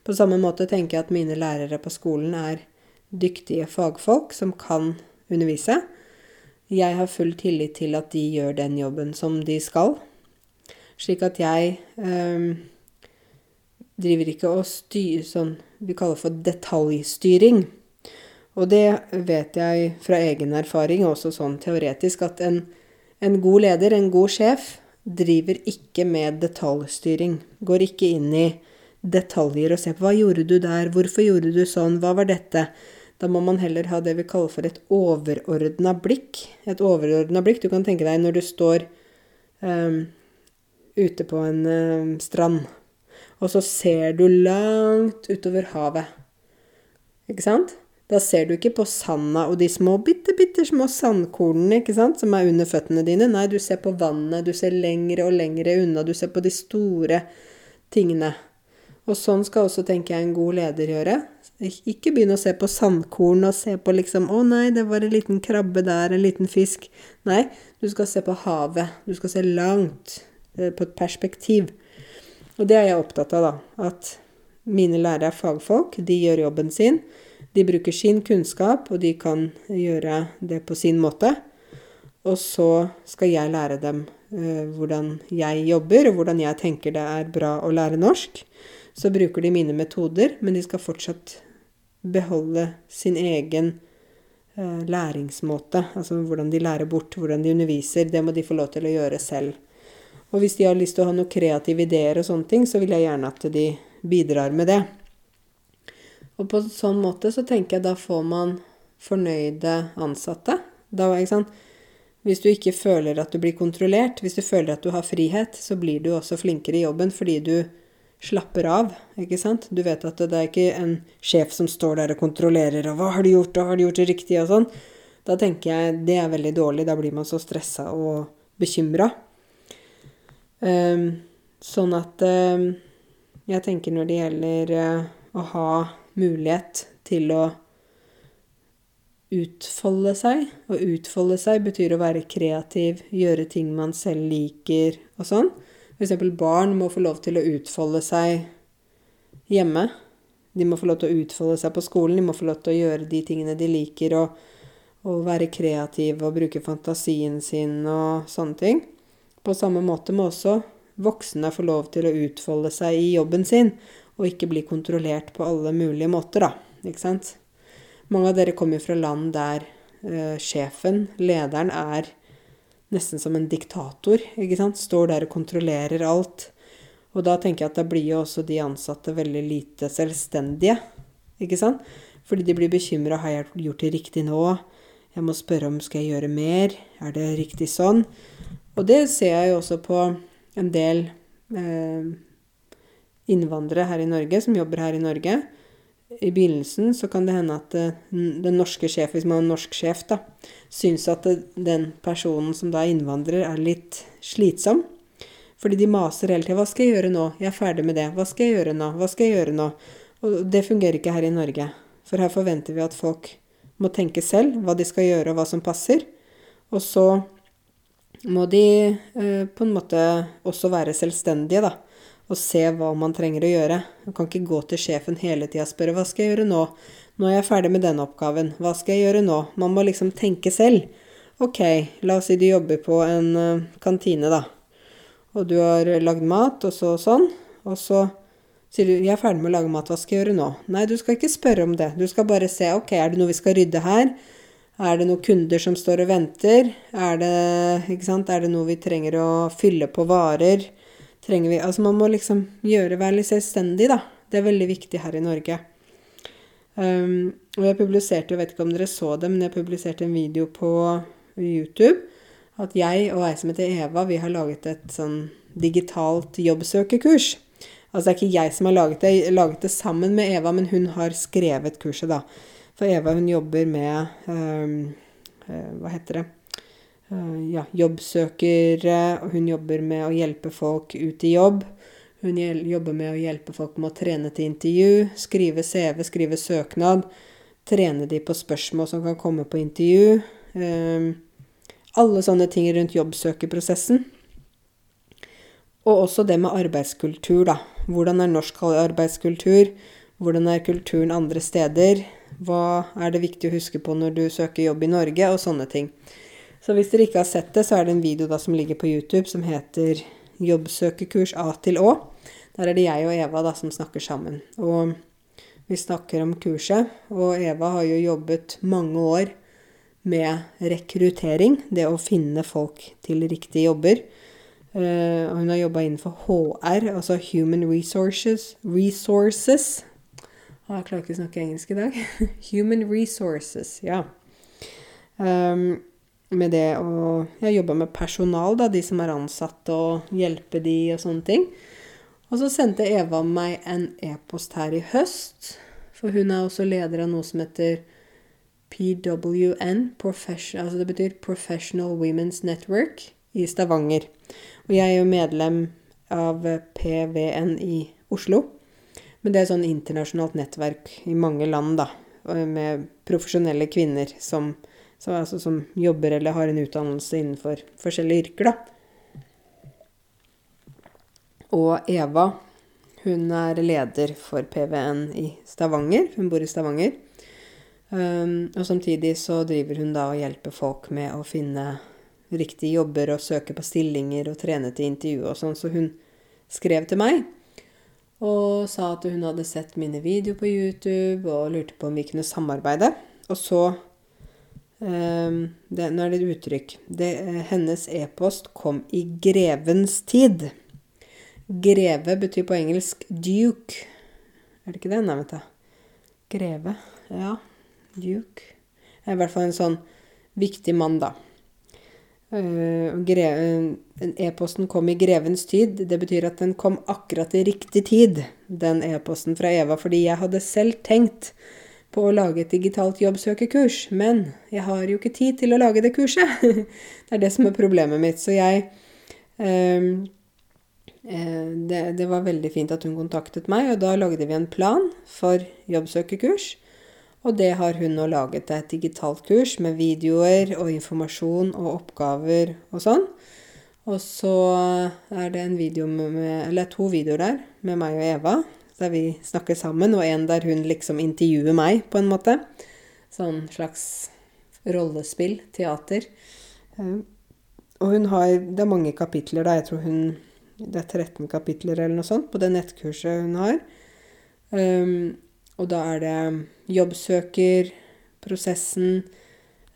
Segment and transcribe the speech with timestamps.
[0.07, 2.63] På samme måte tenker jeg at mine lærere på skolen er
[3.11, 4.95] dyktige fagfolk som kan
[5.31, 5.81] undervise.
[6.71, 9.97] Jeg har full tillit til at de gjør den jobben som de skal.
[10.97, 12.47] Slik at jeg eh,
[14.01, 17.67] driver ikke og styrer sånn vi kaller for detaljstyring.
[18.57, 18.87] Og det
[19.29, 22.63] vet jeg fra egen erfaring, også sånn teoretisk, at en,
[23.25, 24.77] en god leder, en god sjef,
[25.07, 27.39] driver ikke med detaljstyring.
[27.65, 28.47] Går ikke inn i
[29.07, 32.67] detaljer og ser på hva gjorde du der, hvorfor gjorde du sånn, hva var dette?
[33.17, 36.43] Da må man heller ha det vi kaller for et overordna blikk.
[36.69, 37.63] Et overordna blikk.
[37.63, 38.85] Du kan tenke deg når du står
[39.65, 40.03] um,
[40.99, 42.67] ute på en um, strand,
[43.41, 46.13] og så ser du langt utover havet.
[47.33, 47.77] Ikke sant?
[48.07, 52.21] Da ser du ikke på sanda og de små, bitte, bitte små sandkornene ikke sant,
[52.23, 53.27] som er under føttene dine.
[53.33, 56.53] Nei, du ser på vannet, du ser lengre og lengre unna, du ser på de
[56.55, 57.25] store
[57.95, 58.31] tingene.
[59.07, 61.17] Og sånn skal også, tenker jeg, en god leder gjøre.
[61.89, 65.15] Ikke begynn å se på sandkorn og se på liksom 'Å nei, det var en
[65.15, 66.89] liten krabbe der, en liten fisk'.
[67.25, 67.49] Nei,
[67.81, 68.89] du skal se på havet.
[69.07, 70.25] Du skal se langt,
[70.59, 71.71] eh, på et perspektiv.
[72.59, 73.87] Og det er jeg opptatt av, da.
[73.89, 74.19] At
[74.67, 75.97] mine lærere er fagfolk.
[76.05, 77.01] De gjør jobben sin.
[77.57, 81.33] De bruker sin kunnskap, og de kan gjøre det på sin måte.
[82.27, 84.03] Og så skal jeg lære dem
[84.35, 88.43] uh, hvordan jeg jobber, og hvordan jeg tenker det er bra å lære norsk.
[88.97, 91.39] Så bruker de mine metoder, men de skal fortsatt
[92.07, 93.81] beholde sin egen
[94.57, 95.83] eh, læringsmåte.
[95.95, 98.09] Altså hvordan de lærer bort, hvordan de underviser.
[98.09, 99.59] Det må de få lov til å gjøre selv.
[100.33, 102.81] Og hvis de har lyst til å ha noen kreative ideer og sånne ting, så
[102.83, 103.67] vil jeg gjerne at de
[104.07, 104.81] bidrar med det.
[106.37, 108.59] Og på en sånn måte så tenker jeg da får man
[109.03, 110.59] fornøyde ansatte.
[110.91, 111.63] Da, ikke sant?
[112.27, 115.55] Hvis du ikke føler at du blir kontrollert, hvis du føler at du har frihet,
[115.55, 117.57] så blir du også flinkere i jobben fordi du
[118.23, 119.69] slapper av, ikke sant.
[119.71, 123.11] Du vet at det er ikke en sjef som står der og kontrollerer og 'Hva
[123.15, 124.67] har du gjort?' og 'Har du gjort det riktig?' og sånn.
[125.25, 126.87] Da tenker jeg det er veldig dårlig.
[126.87, 129.11] Da blir man så stressa og bekymra.
[130.61, 131.23] Um,
[131.61, 132.77] sånn at um,
[133.47, 135.89] jeg tenker når det gjelder uh, å ha
[136.19, 137.45] mulighet til å
[139.35, 140.47] utfolde seg.
[140.71, 145.53] Å utfolde seg betyr å være kreativ, gjøre ting man selv liker og sånn.
[145.97, 146.17] F.eks.
[146.37, 148.45] barn må få lov til å utfolde seg
[149.53, 149.89] hjemme.
[150.57, 152.75] De må få lov til å utfolde seg på skolen, de må få lov til
[152.75, 154.39] å gjøre de tingene de liker, og,
[155.09, 158.81] og være kreative og bruke fantasien sin og sånne ting.
[159.45, 160.59] På samme måte må også
[160.97, 163.75] voksne få lov til å utfolde seg i jobben sin,
[164.17, 166.53] og ikke bli kontrollert på alle mulige måter, da.
[166.87, 167.35] Ikke sant?
[168.13, 169.65] Mange av dere kommer fra land der
[170.07, 172.09] uh, sjefen, lederen, er
[172.95, 174.23] nesten som en diktator.
[174.39, 174.79] ikke sant?
[174.79, 176.51] Står der og kontrollerer alt.
[177.17, 180.77] Og da tenker jeg at da blir jo også de ansatte veldig lite selvstendige.
[181.43, 181.83] Ikke sant?
[182.27, 183.19] Fordi de blir bekymra.
[183.23, 184.43] Har jeg gjort det riktig nå?
[185.17, 186.77] Jeg må spørre om skal jeg gjøre mer.
[187.01, 188.05] Er det riktig sånn?
[188.77, 190.01] Og det ser jeg jo også på
[190.61, 191.07] en del
[191.57, 192.11] eh,
[193.27, 195.41] innvandrere her i Norge, som jobber her i Norge
[196.09, 199.53] i begynnelsen så kan det hende at eh, den norske sjef, hvis man er en
[199.55, 200.21] norsk sjef, da,
[200.71, 204.85] syns at den personen som da er innvandrer, er litt slitsom.
[205.59, 206.59] Fordi de maser hele tida.
[206.59, 207.25] 'Hva skal jeg gjøre nå?
[207.41, 208.11] Jeg er ferdig med det.
[208.15, 208.91] Hva skal jeg gjøre nå?
[209.01, 209.71] Hva skal jeg gjøre nå?'
[210.23, 211.71] Og det fungerer ikke her i Norge.
[212.07, 213.31] For her forventer vi at folk
[213.83, 216.05] må tenke selv hva de skal gjøre, og hva som passer.
[216.71, 217.07] Og så
[218.25, 219.99] må de eh, på en måte
[220.45, 221.75] også være selvstendige, da
[222.27, 223.81] og se hva man trenger å gjøre.
[224.07, 226.67] Man kan ikke gå til sjefen hele tida og spørre 'hva skal jeg gjøre nå'?
[227.19, 228.55] 'Nå er jeg ferdig med denne oppgaven.
[228.59, 230.89] Hva skal jeg gjøre nå?' Man må liksom tenke selv.
[231.39, 231.61] Ok,
[232.03, 234.45] la oss si du jobber på en uh, kantine, da.
[235.35, 237.31] Og du har lagd mat, og så sånn.
[237.65, 238.11] Og så
[238.71, 240.87] sier du 'jeg er ferdig med å lage mat, hva skal jeg gjøre nå?' Nei,
[240.87, 241.97] du skal ikke spørre om det.
[241.99, 244.15] Du skal bare se 'ok, er det noe vi skal rydde her'?
[244.79, 246.75] Er det noen kunder som står og venter?
[246.93, 247.29] Er det?
[248.29, 250.67] Er det noe vi trenger å fylle på varer?
[251.27, 254.01] Trenger vi Altså man må liksom gjøre, være litt selvstendig, da.
[254.31, 255.59] Det er veldig viktig her i Norge.
[256.77, 260.17] Um, og jeg publiserte, jeg vet ikke om dere så det, men jeg publiserte en
[260.17, 260.71] video på
[261.41, 262.05] YouTube.
[262.61, 267.35] At jeg og ei som heter Eva, vi har laget et sånn digitalt jobbsøkerkurs.
[267.93, 270.53] Altså det er ikke jeg som har laget det, jeg laget det sammen med Eva,
[270.53, 272.23] men hun har skrevet kurset, da.
[272.77, 274.75] For Eva hun jobber med um,
[275.47, 276.25] Hva heter det?
[277.11, 281.63] Eh, ja, jobbsøkere, hun jobber med å hjelpe folk ut i jobb.
[282.25, 287.05] Hun jobber med å hjelpe folk med å trene til intervju, skrive CV, skrive søknad.
[287.67, 290.19] Trene de på spørsmål som kan komme på intervju.
[290.57, 291.07] Um,
[291.95, 294.03] alle sånne ting rundt jobbsøkerprosessen.
[295.87, 297.61] Og også det med arbeidskultur, da.
[297.87, 299.71] Hvordan er norsk arbeidskultur?
[300.19, 302.03] Hvordan er kulturen andre steder?
[302.43, 305.31] Hva er det viktig å huske på når du søker jobb i Norge?
[305.31, 305.93] Og sånne ting.
[306.67, 308.75] Så hvis dere ikke har sett det, så er det en video da som ligger
[308.75, 310.03] på YouTube som heter
[310.43, 312.01] 'Jobbsøkerkurs A til Å'.
[312.57, 314.43] Der er det jeg og Eva da som snakker sammen.
[314.59, 314.97] Og
[315.69, 316.91] vi snakker om kurset.
[317.11, 319.31] Og Eva har jo jobbet mange år
[320.03, 324.03] med rekruttering, det å finne folk til riktige jobber.
[324.75, 328.57] Uh, hun har jobba innenfor HR, altså Human Resources.
[328.65, 329.85] Resources.
[330.69, 332.07] Ah, jeg klarer ikke å snakke engelsk i dag.
[332.51, 334.03] Human Resources, ja.
[335.19, 335.79] Um,
[336.35, 340.95] med det å Jeg jobba med personal, da, de som er ansatt, og hjelpe de
[340.95, 341.47] og sånne ting.
[342.31, 345.57] Og så sendte Eva meg en e-post her i høst,
[345.95, 347.85] for hun er også leder av noe som heter
[348.75, 354.09] PWN, altså det betyr Professional Women's Network, i Stavanger.
[354.67, 355.59] Og jeg er jo medlem
[356.11, 358.47] av PVN i Oslo.
[359.21, 361.91] Men det er et sånn internasjonalt nettverk i mange land, da,
[362.27, 364.55] med profesjonelle kvinner som
[364.99, 368.55] som, altså, som jobber eller har en utdannelse innenfor forskjellige yrker, da.
[371.57, 372.31] Og Eva,
[373.05, 376.09] hun er leder for PVN i Stavanger.
[376.17, 376.97] Hun bor i Stavanger.
[377.89, 381.77] Um, og samtidig så driver hun da og hjelper folk med å finne
[382.35, 385.55] riktige jobber og søke på stillinger og trene til intervju og sånn.
[385.55, 385.93] Så hun
[386.51, 387.23] skrev til meg
[388.25, 392.07] og sa at hun hadde sett mine videoer på YouTube og lurte på om vi
[392.09, 392.91] kunne samarbeide.
[393.29, 393.63] Og så
[394.79, 396.77] det, nå er det et uttrykk.
[396.89, 400.51] Det, eh, hennes e-post kom i grevens tid.
[401.47, 403.87] Greve betyr på engelsk duke.
[404.67, 405.05] Er det ikke det?
[405.07, 405.39] Nei, vet du.
[406.37, 406.77] Greve.
[407.09, 407.37] Ja.
[407.95, 408.53] Duke.
[409.05, 409.79] Det Er i hvert fall en sånn
[410.35, 411.15] viktig mann, da.
[412.35, 412.91] Uh,
[414.19, 415.79] E-posten kom i grevens tid.
[415.89, 420.21] Det betyr at den kom akkurat i riktig tid, den e-posten fra Eva, fordi jeg
[420.21, 421.33] hadde selv tenkt
[421.97, 425.81] på å lage et digitalt jobbsøkerkurs, men jeg har jo ikke tid til å lage
[425.85, 426.45] det kurset.
[427.09, 428.21] det er det som er problemet mitt.
[428.21, 428.67] Så jeg
[429.41, 429.89] eh,
[431.09, 434.49] eh, det, det var veldig fint at hun kontaktet meg, og da lagde vi en
[434.53, 435.41] plan for
[435.73, 436.53] jobbsøkerkurs.
[437.27, 442.55] Og det har hun nå laget et digitalt kurs med videoer og informasjon og oppgaver
[442.71, 443.09] og sånn.
[443.87, 444.37] Og så
[445.15, 448.37] er det en video med, eller to videoer der med meg og Eva,
[448.81, 452.39] der vi snakker sammen, og en der hun liksom intervjuer meg, på en måte.
[453.13, 454.11] Sånn slags
[454.69, 456.05] rollespill, teater.
[456.77, 456.99] Eh,
[457.81, 459.57] og hun har Det er mange kapitler, da.
[459.57, 460.17] Jeg tror hun
[460.59, 463.59] Det er 13 kapitler eller noe sånt på det nettkurset hun har.
[464.51, 465.19] Um,
[465.59, 467.69] og da er det jobbsøker,
[468.25, 469.05] prosessen,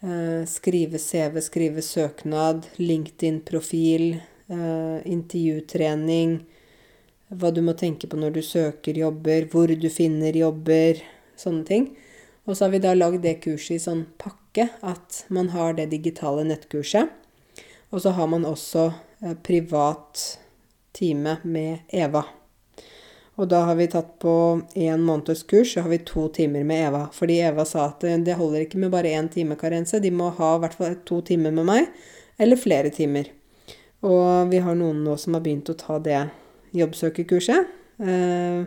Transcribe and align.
uh, 0.01 0.47
skrive 0.49 0.97
CV, 0.97 1.37
skrive 1.45 1.85
søknad, 1.85 2.65
LinkedIn-profil, 2.79 4.23
uh, 4.49 5.05
intervjutrening, 5.05 6.47
hva 7.31 7.53
du 7.55 7.63
må 7.63 7.77
tenke 7.79 8.09
på 8.11 8.19
når 8.19 8.35
du 8.35 8.43
søker 8.43 8.99
jobber, 8.99 9.47
hvor 9.53 9.71
du 9.71 9.89
finner 9.93 10.37
jobber, 10.37 10.99
sånne 11.39 11.65
ting. 11.67 11.87
Og 12.47 12.57
så 12.57 12.67
har 12.67 12.75
vi 12.75 12.83
da 12.83 12.97
lagd 12.97 13.23
det 13.23 13.39
kurset 13.45 13.77
i 13.77 13.83
sånn 13.83 14.05
pakke 14.19 14.67
at 14.83 15.25
man 15.31 15.53
har 15.55 15.77
det 15.79 15.91
digitale 15.93 16.45
nettkurset. 16.49 17.13
Og 17.91 18.03
så 18.03 18.15
har 18.17 18.31
man 18.31 18.47
også 18.47 18.91
eh, 19.23 19.37
privat 19.47 20.25
time 20.97 21.39
med 21.43 21.87
Eva. 21.95 22.25
Og 23.41 23.49
da 23.49 23.63
har 23.71 23.79
vi 23.79 23.87
tatt 23.89 24.19
på 24.21 24.35
én 24.77 25.03
måneds 25.07 25.43
kurs, 25.49 25.73
så 25.73 25.85
har 25.85 25.93
vi 25.95 26.03
to 26.07 26.27
timer 26.35 26.65
med 26.67 26.89
Eva. 26.89 27.07
Fordi 27.15 27.39
Eva 27.47 27.65
sa 27.65 27.87
at 27.89 28.05
eh, 28.05 28.19
det 28.19 28.39
holder 28.41 28.67
ikke 28.67 28.83
med 28.83 28.93
bare 28.95 29.15
én 29.15 29.31
time 29.33 29.57
karense, 29.61 30.03
de 30.03 30.11
må 30.11 30.33
ha 30.39 30.57
i 30.57 30.65
hvert 30.65 30.77
fall 30.77 30.99
to 31.07 31.23
timer 31.27 31.55
med 31.55 31.71
meg, 31.71 31.89
eller 32.39 32.59
flere 32.59 32.91
timer. 32.95 33.31
Og 34.07 34.51
vi 34.51 34.61
har 34.65 34.77
noen 34.77 35.03
nå 35.05 35.17
som 35.21 35.37
har 35.37 35.45
begynt 35.45 35.71
å 35.71 35.79
ta 35.79 35.99
det 36.03 36.23
jobbsøkerkurset. 36.77 37.73
Eh, 38.01 38.63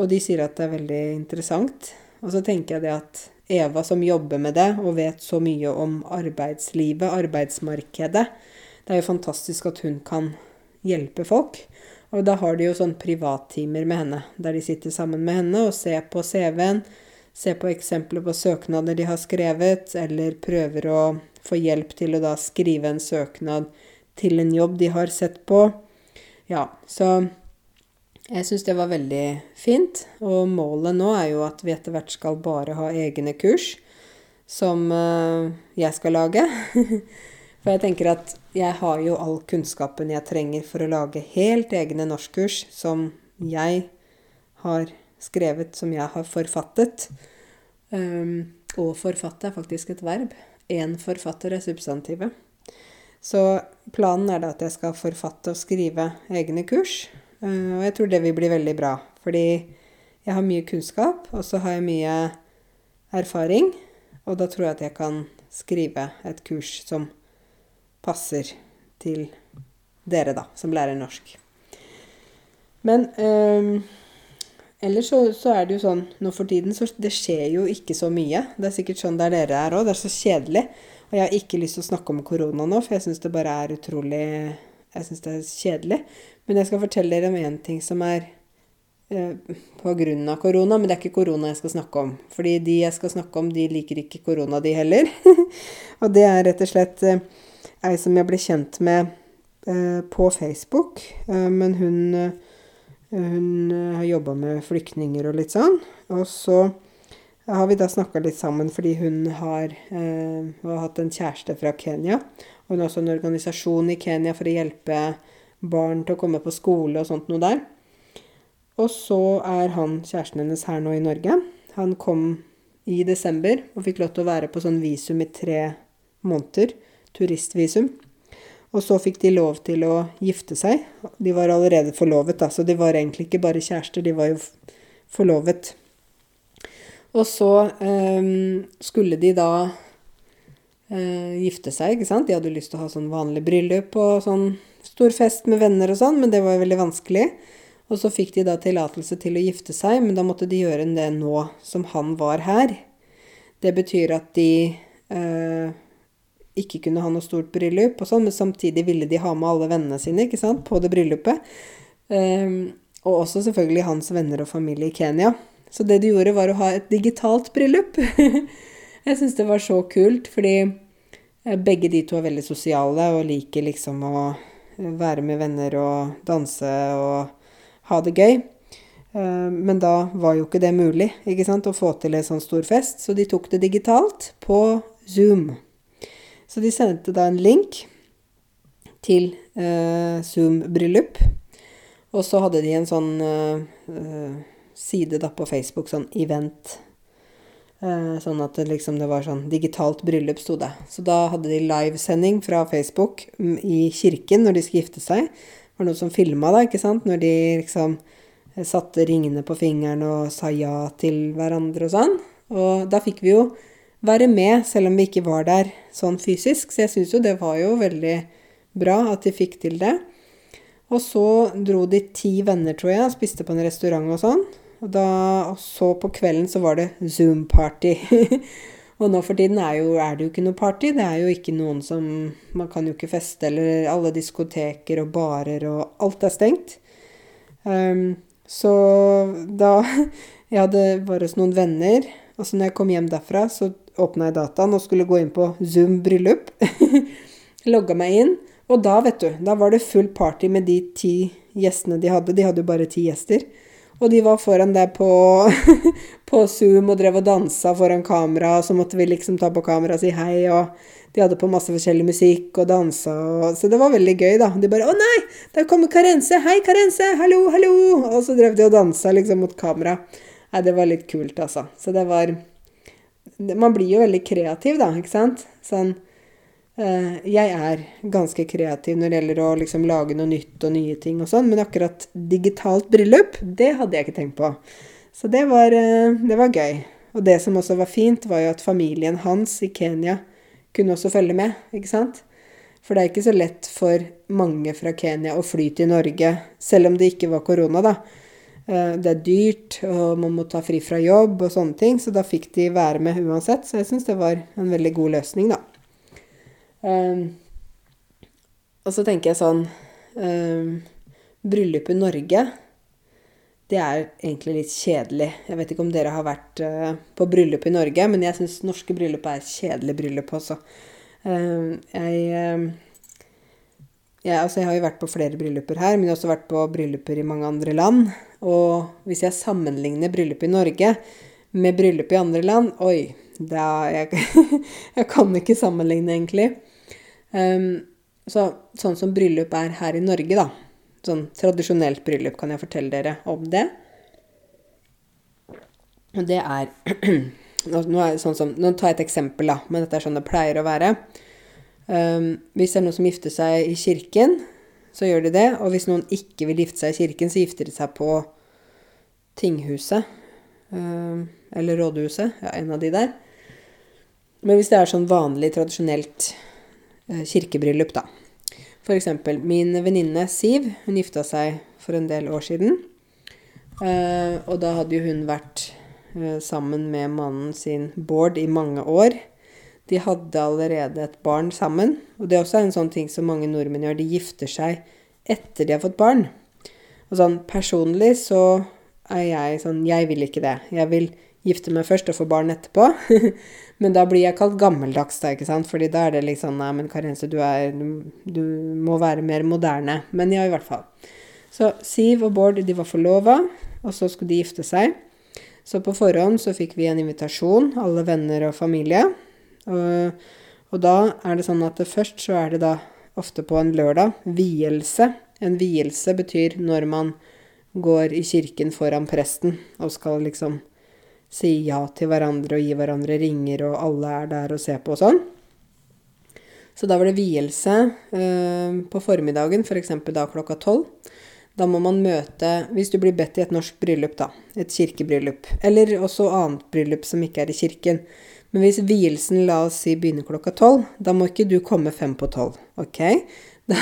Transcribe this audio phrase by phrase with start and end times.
[0.00, 1.92] og de sier at det er veldig interessant.
[2.20, 5.72] Og så tenker jeg det at Eva som jobber med det og vet så mye
[5.72, 8.26] om arbeidslivet, arbeidsmarkedet.
[8.84, 10.32] Det er jo fantastisk at hun kan
[10.86, 11.58] hjelpe folk.
[12.10, 15.66] Og da har de jo sånn privattimer med henne, der de sitter sammen med henne
[15.68, 16.82] og ser på CV-en,
[17.34, 21.02] ser på eksempler på søknader de har skrevet, eller prøver å
[21.46, 23.70] få hjelp til å da skrive en søknad
[24.18, 25.68] til en jobb de har sett på.
[26.50, 27.06] Ja, så
[28.30, 29.24] jeg syns det var veldig
[29.58, 33.76] fint, og målet nå er jo at vi etter hvert skal bare ha egne kurs
[34.50, 36.42] som uh, jeg skal lage.
[37.62, 41.74] For jeg tenker at jeg har jo all kunnskapen jeg trenger for å lage helt
[41.76, 43.82] egne norskkurs som jeg
[44.64, 47.10] har skrevet, som jeg har forfattet.
[47.92, 50.32] Um, og forfatte er faktisk et verb.
[50.72, 52.32] Én forfatter er substantivet.
[53.20, 53.60] Så
[53.92, 57.04] planen er da at jeg skal forfatte og skrive egne kurs.
[57.44, 58.94] Eh, og jeg tror det vil bli veldig bra.
[59.24, 59.44] Fordi
[60.26, 62.16] jeg har mye kunnskap, og så har jeg mye
[63.16, 63.72] erfaring.
[64.24, 67.08] Og da tror jeg at jeg kan skrive et kurs som
[68.04, 68.54] passer
[69.00, 69.28] til
[70.08, 71.34] dere, da, som lærer norsk.
[72.86, 73.82] Men øh,
[74.80, 77.96] ellers så, så, er det jo sånn nå for tiden så Det skjer jo ikke
[77.96, 78.46] så mye.
[78.56, 79.84] Det er sikkert sånn der dere er òg.
[79.88, 80.64] Det er så kjedelig.
[81.10, 83.32] Og jeg har ikke lyst til å snakke om korona nå, for jeg syns det
[83.34, 84.26] bare er utrolig
[84.94, 85.98] Jeg syns det er kjedelig.
[86.46, 88.28] Men jeg skal fortelle dere om én ting som er
[89.10, 89.34] eh,
[89.82, 92.12] på grunn av korona, men det er ikke korona jeg skal snakke om.
[92.34, 95.10] Fordi de jeg skal snakke om, de liker ikke korona, de heller.
[96.02, 97.22] og det er rett og slett eh,
[97.86, 99.10] ei som jeg ble kjent med
[99.66, 101.02] eh, på Facebook.
[101.26, 102.30] Eh, men hun, eh,
[103.14, 105.78] hun eh, har jobba med flyktninger og litt sånn.
[106.14, 106.62] Og så
[107.50, 112.20] har vi da snakka litt sammen fordi hun har, har hatt en kjæreste fra Kenya.
[112.66, 115.00] Og hun har også en organisasjon i Kenya for å hjelpe
[115.60, 117.62] barn til å komme på skole og sånt noe der.
[118.80, 121.40] Og så er han kjæresten hennes her nå i Norge.
[121.76, 122.22] Han kom
[122.88, 125.64] i desember og fikk lov til å være på sånn visum i tre
[126.26, 126.72] måneder.
[127.16, 127.90] Turistvisum.
[128.70, 130.84] Og så fikk de lov til å gifte seg.
[131.18, 134.38] De var allerede forlovet, da, så de var egentlig ikke bare kjærester, de var jo
[135.10, 135.74] forlovet.
[137.10, 142.28] Og så um, skulle de da uh, gifte seg, ikke sant.
[142.28, 144.52] De hadde lyst til å ha sånn vanlig bryllup og sånn
[144.86, 147.26] stor fest med venner og sånn, men det var jo veldig vanskelig.
[147.90, 150.86] Og så fikk de da tillatelse til å gifte seg, men da måtte de gjøre
[150.94, 152.76] det nå som han var her.
[153.60, 154.76] Det betyr at de
[155.10, 155.72] eh,
[156.60, 159.70] ikke kunne ha noe stort bryllup og sånn, men samtidig ville de ha med alle
[159.72, 161.42] vennene sine ikke sant, på det bryllupet.
[162.14, 162.54] Eh,
[163.00, 165.34] og også selvfølgelig hans venner og familie i Kenya.
[165.70, 167.98] Så det de gjorde, var å ha et digitalt bryllup.
[169.06, 173.26] Jeg syns det var så kult, fordi eh, begge de to er veldig sosiale og
[173.28, 174.24] liker liksom å
[174.80, 177.30] være med venner og danse og
[177.90, 178.40] ha det gøy.
[179.12, 182.42] Eh, men da var jo ikke det mulig ikke sant, å få til en sånn
[182.42, 184.80] stor fest, så de tok det digitalt på
[185.10, 185.52] Zoom.
[186.50, 187.84] Så de sendte da en link
[189.06, 191.20] til eh, Zoom-bryllup.
[192.10, 194.40] Og så hadde de en sånn eh,
[194.80, 196.78] side da på Facebook, sånn event
[197.80, 200.68] Eh, sånn at det liksom det var sånn digitalt bryllup, sto det.
[200.92, 205.30] Så da hadde de livesending fra Facebook mm, i kirken når de skulle gifte seg.
[205.30, 209.56] Det var noen som filma da, ikke sant, når de liksom eh, satte ringene på
[209.56, 212.14] fingeren og sa ja til hverandre og sånn.
[212.52, 213.48] Og da fikk vi jo
[214.04, 216.74] være med, selv om vi ikke var der sånn fysisk.
[216.74, 218.16] Så jeg syns jo det var jo veldig
[218.76, 219.96] bra at de fikk til det.
[220.92, 224.50] Og så dro de ti venner, tror jeg, spiste på en restaurant og sånn.
[224.80, 225.06] Og, da,
[225.50, 227.94] og så på kvelden så var det Zoom-party.
[229.00, 230.94] og nå for tiden er, jo, er, det jo ikke noe party.
[230.96, 232.06] Det er jo ikke noen som
[232.56, 236.78] Man kan jo ikke feste, eller alle diskoteker og barer og Alt er stengt.
[237.64, 238.16] Um,
[238.48, 238.72] så
[239.60, 239.80] da
[240.50, 243.68] Jeg hadde bare hos noen venner, og så når jeg kom hjem derfra, så
[244.02, 246.48] åpna jeg dataen og skulle gå inn på Zoom bryllup.
[247.70, 248.32] Logga meg inn.
[248.70, 251.14] Og da, vet du, da var det full party med de ti
[251.54, 252.34] gjestene de hadde.
[252.34, 253.44] De hadde jo bare ti gjester.
[254.00, 255.08] Og de var foran der på,
[256.30, 259.62] på Zoom og drev og dansa foran kamera, og så måtte vi liksom ta på
[259.64, 260.72] kamera og si hei, og
[261.12, 264.48] de hadde på masse forskjellig musikk og dansa, og, så det var veldig gøy, da.
[264.56, 265.16] De bare 'Å nei,
[265.52, 266.40] der kommer Karense!
[266.40, 267.12] Hei, Karense!
[267.20, 269.98] Hallo, hallo!' Og så drev de og dansa liksom mot kamera.
[270.52, 271.66] Nei, det var litt kult, altså.
[271.76, 272.36] Så det var
[273.40, 275.46] Man blir jo veldig kreativ, da, ikke sant?
[275.64, 275.94] Sånn
[276.76, 281.18] jeg er ganske kreativ når det gjelder å liksom lage noe nytt og nye ting
[281.20, 284.54] og sånn, men akkurat digitalt bryllup, det hadde jeg ikke tenkt på.
[285.12, 286.84] Så det var, eh, det var gøy.
[287.12, 290.20] Og det som også var fint, var jo at familien hans i Kenya
[290.72, 292.22] kunne også følge med, ikke sant?
[292.80, 296.86] For det er ikke så lett for mange fra Kenya å fly til Norge, selv
[296.86, 297.94] om det ikke var korona, da.
[298.66, 302.14] Eh, det er dyrt, og man må ta fri fra jobb og sånne ting, så
[302.14, 303.66] da fikk de være med uansett.
[303.66, 305.58] Så jeg syns det var en veldig god løsning, da.
[306.80, 307.36] Um,
[308.86, 309.66] og så tenker jeg sånn
[310.16, 310.68] um,
[311.40, 312.44] Bryllup i Norge,
[313.70, 315.28] det er egentlig litt kjedelig.
[315.46, 318.62] Jeg vet ikke om dere har vært uh, på bryllup i Norge, men jeg syns
[318.66, 320.56] norske bryllup er kjedelig bryllup også.
[321.22, 322.72] Um, jeg,
[324.24, 326.48] jeg, altså jeg har jo vært på flere brylluper her, men jeg har også vært
[326.50, 328.10] på brylluper i mange andre land.
[328.40, 330.94] Og hvis jeg sammenligner bryllup i Norge
[331.52, 334.20] med bryllup i andre land Oi, da jeg,
[334.98, 336.50] jeg kan ikke sammenligne, egentlig.
[337.30, 337.86] Um,
[338.30, 338.46] så,
[338.78, 340.48] sånn som bryllup er her i Norge, da.
[341.06, 343.66] Sånn tradisjonelt bryllup, kan jeg fortelle dere om det.
[346.18, 346.70] Og det er
[347.70, 350.26] nå, er sånn som, nå tar jeg et eksempel, da, men dette er sånn det
[350.26, 350.94] pleier å være.
[351.90, 354.38] Um, hvis det er noen som gifter seg i kirken,
[354.94, 355.48] så gjør de det.
[355.58, 358.12] Og hvis noen ikke vil gifte seg i kirken, så gifter de seg på
[359.40, 360.06] tinghuset.
[360.70, 362.38] Um, eller rådhuset.
[362.44, 363.12] Ja, en av de der.
[364.46, 366.30] Men hvis det er sånn vanlig, tradisjonelt
[367.10, 368.06] kirkebryllup, da.
[368.90, 372.80] Eksempel min venninne Siv, hun gifta seg for en del år siden.
[373.80, 375.70] Eh, og da hadde jo hun vært
[376.16, 379.14] eh, sammen med mannen sin Bård i mange år.
[379.90, 381.96] De hadde allerede et barn sammen.
[382.18, 383.98] Og det er også en sånn ting som mange nordmenn gjør.
[383.98, 384.84] De gifter seg
[385.30, 386.26] etter de har fått barn.
[387.10, 388.62] Og sånn personlig så
[389.10, 390.58] er jeg sånn Jeg vil ikke det.
[390.74, 391.10] Jeg vil
[391.46, 392.90] gifte meg først og få barn etterpå.
[393.80, 395.68] men da blir jeg kalt gammeldags, da, ikke sant.
[395.68, 398.42] Fordi da er det liksom Nei, men Karense, du er Du
[398.84, 400.02] må være mer moderne.
[400.12, 400.84] Men ja, i hvert fall.
[401.50, 403.40] Så Siv og Bård, de var forlova,
[403.80, 404.92] og så skulle de gifte seg.
[405.64, 409.06] Så på forhånd så fikk vi en invitasjon, alle venner og familie.
[409.70, 410.28] Og,
[410.70, 412.76] og da er det sånn at det først så er det da
[413.20, 415.12] ofte på en lørdag vielse.
[415.40, 417.14] En vielse betyr når man
[417.72, 420.58] går i kirken foran presten og skal liksom
[421.30, 424.96] si ja til hverandre og gi hverandre ringer, og alle er der og ser på
[424.96, 425.20] og sånn.
[426.74, 427.74] Så da var det vielse
[428.16, 429.92] eh, på formiddagen, f.eks.
[429.92, 430.88] For da klokka tolv.
[431.58, 434.30] Da må man møte Hvis du blir bedt i et norsk bryllup, da.
[434.56, 435.50] Et kirkebryllup.
[435.66, 438.00] Eller også annet bryllup som ikke er i kirken.
[438.50, 442.16] Men hvis vielsen, la oss si, begynner klokka tolv, da må ikke du komme fem
[442.18, 442.58] på tolv.
[442.80, 443.02] Ok?
[443.70, 443.76] Da,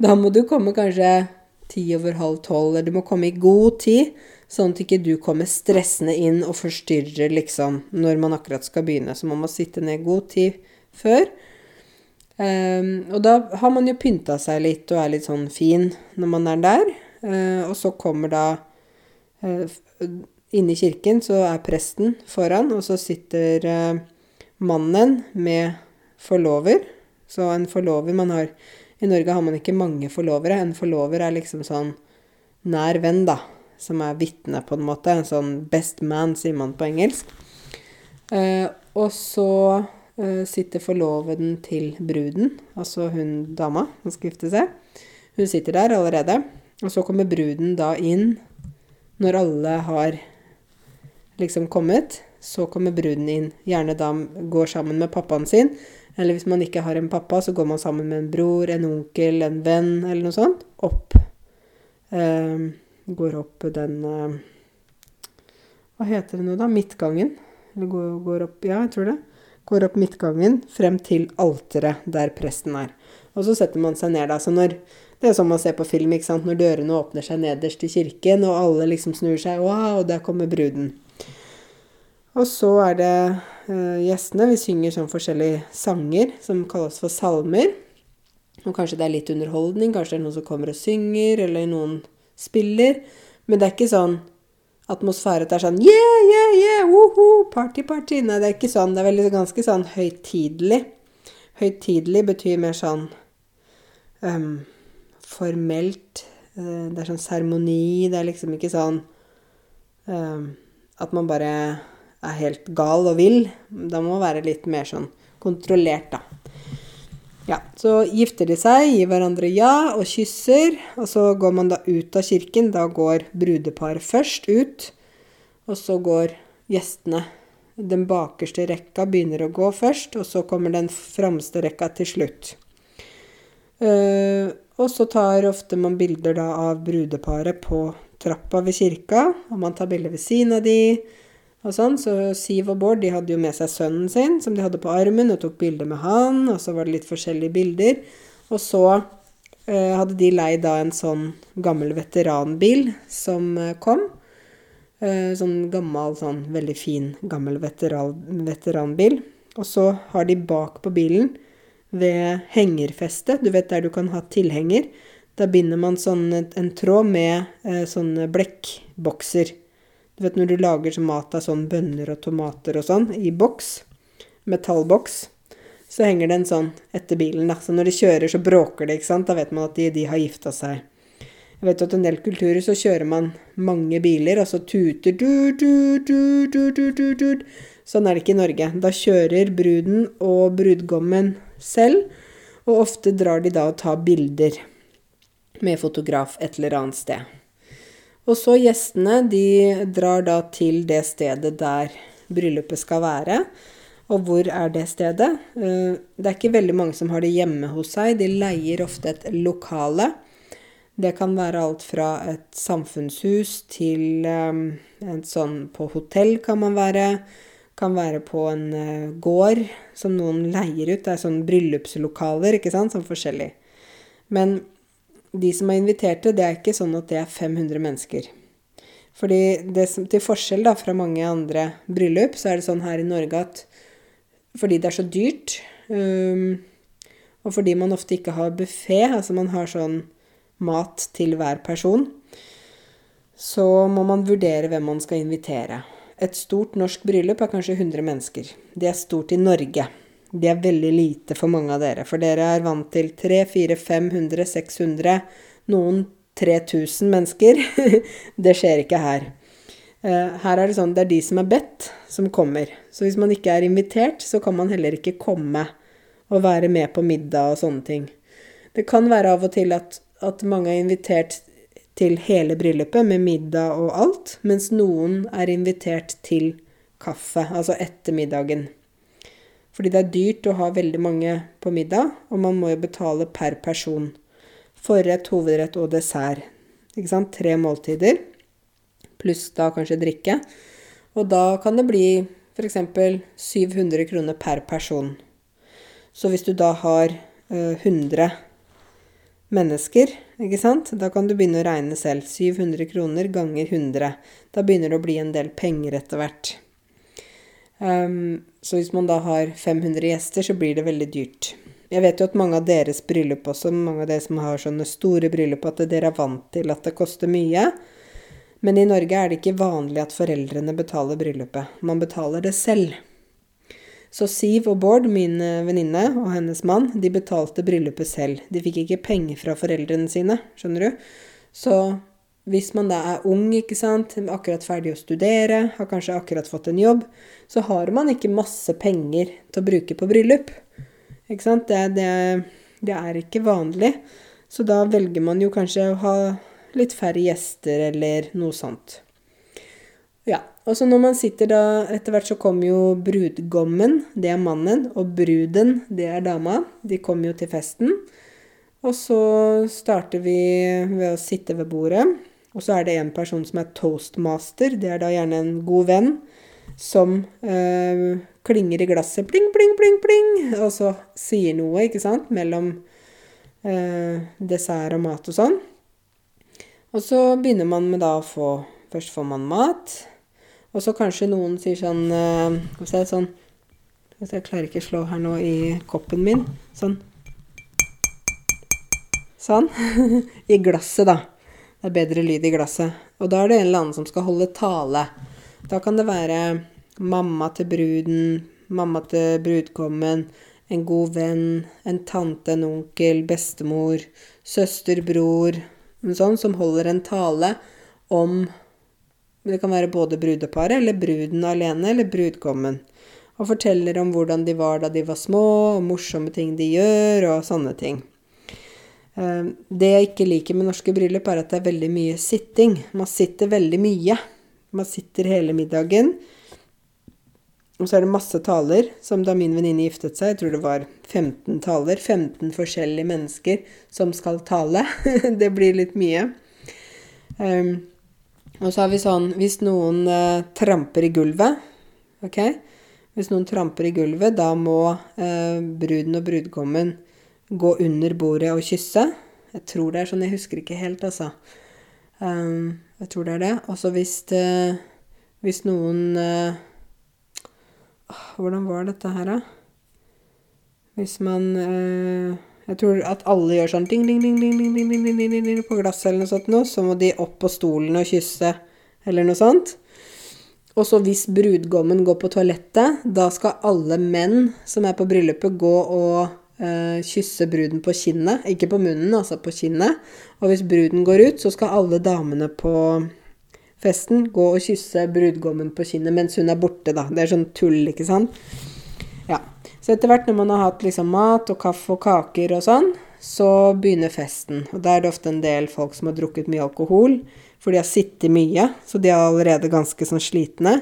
[0.00, 1.26] da må du komme kanskje
[1.68, 4.14] ti over halv tolv, eller du må komme i god tid
[4.54, 9.16] Sånn at ikke du kommer stressende inn og forstyrrer liksom når man akkurat skal begynne.
[9.18, 10.60] Så man må sitte ned god tid
[10.94, 11.26] før.
[12.34, 15.88] Um, og da har man jo pynta seg litt og er litt sånn fin
[16.18, 16.92] når man er der.
[17.24, 18.44] Uh, og så kommer da
[19.42, 19.66] uh,
[20.54, 23.96] Inne i kirken så er presten foran, og så sitter uh,
[24.62, 25.80] mannen med
[26.22, 26.84] forlover.
[27.26, 28.52] Så en forlover man har
[29.02, 30.60] I Norge har man ikke mange forlovere.
[30.62, 31.90] En forlover er liksom sånn
[32.70, 33.40] nær venn, da
[33.80, 35.12] som er vitne, på en måte.
[35.12, 37.30] En sånn best man, sier man på engelsk.
[38.32, 39.50] Eh, og så
[40.16, 44.70] eh, sitter forloveden til bruden, altså hun dama som skal gifte seg.
[45.34, 46.42] Hun sitter der allerede.
[46.82, 48.36] Og så kommer bruden da inn
[49.22, 50.16] når alle har
[51.40, 52.20] liksom kommet.
[52.44, 53.50] Så kommer bruden inn.
[53.64, 54.10] Gjerne da
[54.52, 55.72] går sammen med pappaen sin.
[56.16, 58.84] Eller hvis man ikke har en pappa, så går man sammen med en bror, en
[58.86, 60.66] onkel, en venn eller noe sånt.
[60.86, 61.16] Opp.
[62.14, 62.74] Um,
[63.06, 64.36] går opp den eh,
[65.98, 66.68] Hva heter det nå, da?
[66.70, 67.36] Midtgangen?
[67.74, 69.18] Eller går, går opp Ja, jeg tror det.
[69.64, 72.90] Går opp midtgangen frem til alteret der presten er.
[73.34, 74.38] Og så setter man seg ned, da.
[74.38, 74.78] Så når
[75.22, 76.44] Det er sånn man ser på film, ikke sant.
[76.44, 79.62] Når dørene åpner seg nederst i kirken, og alle liksom snur seg.
[79.62, 80.90] Wow, der kommer bruden.
[82.34, 83.14] Og så er det
[83.70, 84.50] eh, gjestene.
[84.50, 87.72] Vi synger sånn forskjellige sanger som kalles for salmer.
[88.66, 89.94] Og kanskje det er litt underholdning.
[89.94, 91.96] Kanskje det er noen som kommer og synger, eller noen
[92.36, 93.02] spiller.
[93.46, 94.18] Men det er ikke sånn
[94.92, 98.20] atmosfære at det er sånn Yeah, yeah, yeah, woho, party, party.
[98.24, 98.94] Nei, det er ikke sånn.
[98.96, 100.82] Det er veldig ganske sånn høytidelig.
[101.60, 103.08] Høytidelig betyr mer sånn
[104.24, 104.52] um,
[105.24, 106.24] formelt.
[106.58, 108.10] Uh, det er sånn seremoni.
[108.12, 109.00] Det er liksom ikke sånn
[110.10, 110.46] um,
[111.00, 111.50] at man bare
[112.24, 113.44] er helt gal og vill.
[113.68, 115.08] Da må man være litt mer sånn
[115.42, 116.22] kontrollert, da.
[117.46, 120.78] Ja, Så gifter de seg, gir hverandre ja og kysser.
[120.96, 122.70] Og så går man da ut av kirken.
[122.72, 124.90] Da går brudeparet først ut.
[125.68, 126.32] Og så går
[126.72, 127.24] gjestene.
[127.74, 132.52] Den bakerste rekka begynner å gå først, og så kommer den framste rekka til slutt.
[133.82, 137.88] Uh, og så tar ofte man bilder da av brudeparet på
[138.22, 139.26] trappa ved kirka.
[139.50, 141.02] Og man tar bilder ved siden av de
[141.64, 141.98] og sånn.
[142.00, 144.92] Så Siv og Bård de hadde jo med seg sønnen sin, som de hadde på
[144.92, 146.44] armen, og tok bilder med han.
[146.52, 148.02] Og så var det litt forskjellige bilder.
[148.52, 151.30] Og så eh, hadde de leid da en sånn
[151.64, 154.04] gammel veteranbil som eh, kom.
[155.04, 158.14] Eh, sånn gammel, sånn veldig fin, gammel veteran,
[158.46, 159.18] veteranbil.
[159.58, 161.34] Og så har de bak på bilen,
[161.94, 164.88] ved hengerfestet, du vet der du kan ha tilhenger,
[165.38, 169.52] da binder man sånn en tråd med eh, sånne blekkbokser.
[170.14, 173.32] Du vet når du lager sånn mat av sånn bønner og tomater og sånn i
[173.34, 173.70] boks,
[174.46, 175.24] metallboks,
[175.90, 177.56] så henger den sånn etter bilen, da.
[177.58, 179.28] Så når de kjører, så bråker det, ikke sant.
[179.28, 180.82] Da vet man at de, de har gifta seg.
[181.64, 185.14] Jeg vet at i en del kulturer så kjører man mange biler, og så tuter
[185.18, 187.44] du, du, du, du, du, du, du.
[187.86, 188.70] Sånn er det ikke i Norge.
[188.82, 192.10] Da kjører bruden og brudgommen selv,
[192.66, 194.58] og ofte drar de da og tar bilder
[195.64, 197.34] med fotograf et eller annet sted.
[198.24, 201.92] Og så gjestene, de drar da til det stedet der
[202.32, 203.40] bryllupet skal være.
[204.12, 205.30] Og hvor er det stedet?
[205.56, 208.18] Eh, det er ikke veldig mange som har det hjemme hos seg.
[208.20, 210.12] De leier ofte et lokale.
[210.94, 216.76] Det kan være alt fra et samfunnshus til et en sånn På hotell kan man
[216.76, 217.18] være.
[217.76, 219.64] Kan være på en uh, gård
[219.98, 221.02] som noen leier ut.
[221.02, 223.50] Det er sånn bryllupslokaler, ikke sant, sånn forskjellig.
[224.32, 224.60] Men
[225.34, 228.28] de som er inviterte, det er ikke sånn at det er 500 mennesker.
[229.14, 229.40] Fordi
[229.74, 233.06] det som, Til forskjell da, fra mange andre bryllup, så er det sånn her i
[233.06, 233.64] Norge at
[234.54, 235.56] fordi det er så dyrt,
[235.90, 236.60] um,
[237.42, 239.96] og fordi man ofte ikke har buffé, altså man har sånn
[240.62, 242.06] mat til hver person,
[243.34, 245.80] så må man vurdere hvem man skal invitere.
[246.22, 248.54] Et stort norsk bryllup er kanskje 100 mennesker.
[248.78, 249.88] Det er stort i Norge.
[250.34, 253.78] Det er veldig lite for mange av dere, for dere er vant til 300, 400,
[253.78, 255.16] 500, 600,
[255.70, 256.00] noen
[256.40, 257.60] 3000 mennesker.
[258.44, 259.28] det skjer ikke her.
[260.04, 262.72] Eh, her er det sånn det er de som er bedt, som kommer.
[262.90, 265.68] Så hvis man ikke er invitert, så kan man heller ikke komme
[266.32, 268.10] og være med på middag og sånne ting.
[268.74, 271.38] Det kan være av og til at, at mange er invitert
[271.94, 276.56] til hele bryllupet med middag og alt, mens noen er invitert til
[276.98, 278.66] kaffe, altså etter middagen.
[279.74, 283.26] Fordi det er dyrt å ha veldig mange på middag, og man må jo betale
[283.26, 284.12] per person.
[284.78, 286.44] Forrett, hovedrett og dessert.
[286.94, 287.32] Ikke sant?
[287.34, 288.20] Tre måltider.
[289.18, 290.38] Pluss da kanskje drikke.
[291.18, 292.06] Og da kan det bli
[292.54, 292.78] f.eks.
[293.36, 295.14] 700 kroner per person.
[296.14, 297.10] Så hvis du da har
[297.50, 298.30] uh, 100
[299.54, 302.26] mennesker, ikke sant, da kan du begynne å regne selv.
[302.30, 304.12] 700 kroner ganger 100.
[304.54, 306.54] Da begynner det å bli en del penger etter hvert.
[307.82, 311.54] Um, så hvis man da har 500 gjester, så blir det veldig dyrt.
[311.92, 314.86] Jeg vet jo at mange av deres bryllup også, mange av dere som har sånne
[314.88, 317.66] store bryllup, at dere er vant til at det koster mye.
[318.64, 321.76] Men i Norge er det ikke vanlig at foreldrene betaler bryllupet.
[321.84, 322.96] Man betaler det selv.
[324.14, 328.40] Så Siv og Bård, min eh, venninne og hennes mann, de betalte bryllupet selv.
[328.48, 331.06] De fikk ikke penger fra foreldrene sine, skjønner du.
[331.52, 331.76] Så
[332.50, 336.68] hvis man da er ung, ikke sant, akkurat ferdig å studere, har kanskje akkurat fått
[336.68, 337.06] en jobb,
[337.48, 340.52] så har man ikke masse penger til å bruke på bryllup.
[341.32, 341.70] Ikke sant?
[341.70, 342.10] Det, det,
[342.84, 343.94] det er ikke vanlig.
[344.52, 346.16] Så da velger man jo kanskje å ha
[346.76, 349.00] litt færre gjester eller noe sånt.
[350.28, 350.42] Ja.
[350.64, 354.86] Og så når man sitter da Etter hvert så kommer jo brudgommen, det er mannen,
[354.96, 356.62] og bruden, det er dama.
[356.80, 357.92] De kommer jo til festen.
[358.84, 359.18] Og så
[359.72, 360.38] starter vi
[360.92, 362.04] ved å sitte ved bordet.
[362.54, 364.76] Og så er det en person som er toastmaster.
[364.78, 366.10] Det er da gjerne en god venn
[366.80, 372.30] som øh, klinger i glasset pling, pling, pling, pling, og så sier noe, ikke sant,
[372.34, 372.70] mellom
[373.66, 375.58] eh, dessert og mat og sånn.
[376.94, 378.54] Og så begynner man med da å få
[378.94, 379.90] Først får man mat.
[380.70, 383.26] Og så kanskje noen sier sånn eh, Skal vi se, sånn
[384.20, 385.54] Jeg klarer ikke å slå her nå i
[385.90, 386.44] koppen min.
[386.78, 386.94] Sånn.
[389.42, 389.66] Sånn.
[390.54, 391.16] I glasset, da.
[391.84, 392.94] Det er bedre lyd i glasset.
[393.20, 395.02] Og da er det en eller annen som skal holde tale.
[395.68, 396.38] Da kan det være
[396.96, 398.38] mamma til bruden,
[398.72, 400.22] mamma til brudgommen,
[400.72, 404.00] en god venn, en tante, en onkel, bestemor,
[404.40, 405.60] søster, bror
[406.00, 407.52] En sånn som holder en tale
[408.08, 408.46] om
[409.44, 412.80] Det kan være både brudeparet eller bruden alene eller brudgommen.
[413.36, 417.28] Og forteller om hvordan de var da de var små, og morsomme ting de gjør,
[417.34, 418.00] og sånne ting.
[419.14, 422.78] Eh, det jeg ikke liker med norske bryllup, er at det er veldig mye sitting.
[422.92, 424.18] Man sitter veldig mye.
[424.74, 426.16] Man sitter hele middagen.
[427.82, 430.60] Og så er det masse taler, som da min venninne giftet seg, jeg tror det
[430.62, 434.84] var 15 taler, 15 forskjellige mennesker som skal tale.
[435.40, 436.28] det blir litt mye.
[437.38, 437.72] Um,
[438.60, 441.58] og så har vi sånn Hvis noen uh, tramper i gulvet,
[442.22, 442.38] OK?
[443.18, 446.94] Hvis noen tramper i gulvet, da må uh, bruden og brudgommen
[447.50, 449.08] gå under bordet og kysse.
[449.54, 451.30] Jeg tror det er sånn, jeg husker ikke helt, altså.
[452.20, 453.52] Um, jeg tror det er det.
[453.70, 454.78] Og så hvis, uh,
[455.44, 456.16] hvis noen
[458.36, 459.38] hvordan var dette her, da?
[460.94, 462.34] Hvis man uh,
[462.64, 465.44] Jeg tror at alle gjør sånn ding, ding, ding, ding, ding, ding, ding, ding, ding,
[465.44, 466.64] ding på glasset eller noe sånt noe.
[466.64, 468.54] Så må de opp på stolen og kysse
[469.04, 469.74] eller noe sånt.
[470.74, 475.58] Og så hvis brudgommen går på toalettet, da skal alle menn som er på bryllupet,
[475.60, 478.46] gå og eh, kysse bruden på kinnet.
[478.50, 480.00] Ikke på munnen, altså på kinnet.
[480.40, 482.74] Og hvis bruden går ut, så skal alle damene på
[483.84, 487.06] festen gå og kysse brudgommen på kinnet mens hun er borte, da.
[487.10, 488.36] Det er sånn tull, ikke sant?
[489.28, 489.40] Ja.
[489.84, 492.92] Så etter hvert når man har hatt liksom mat og kaffe og kaker og sånn,
[493.24, 494.64] så begynner festen.
[494.72, 497.18] Og da er det ofte en del folk som har drukket mye alkohol,
[497.60, 500.76] for de har sittet mye, så de er allerede ganske sånn slitne.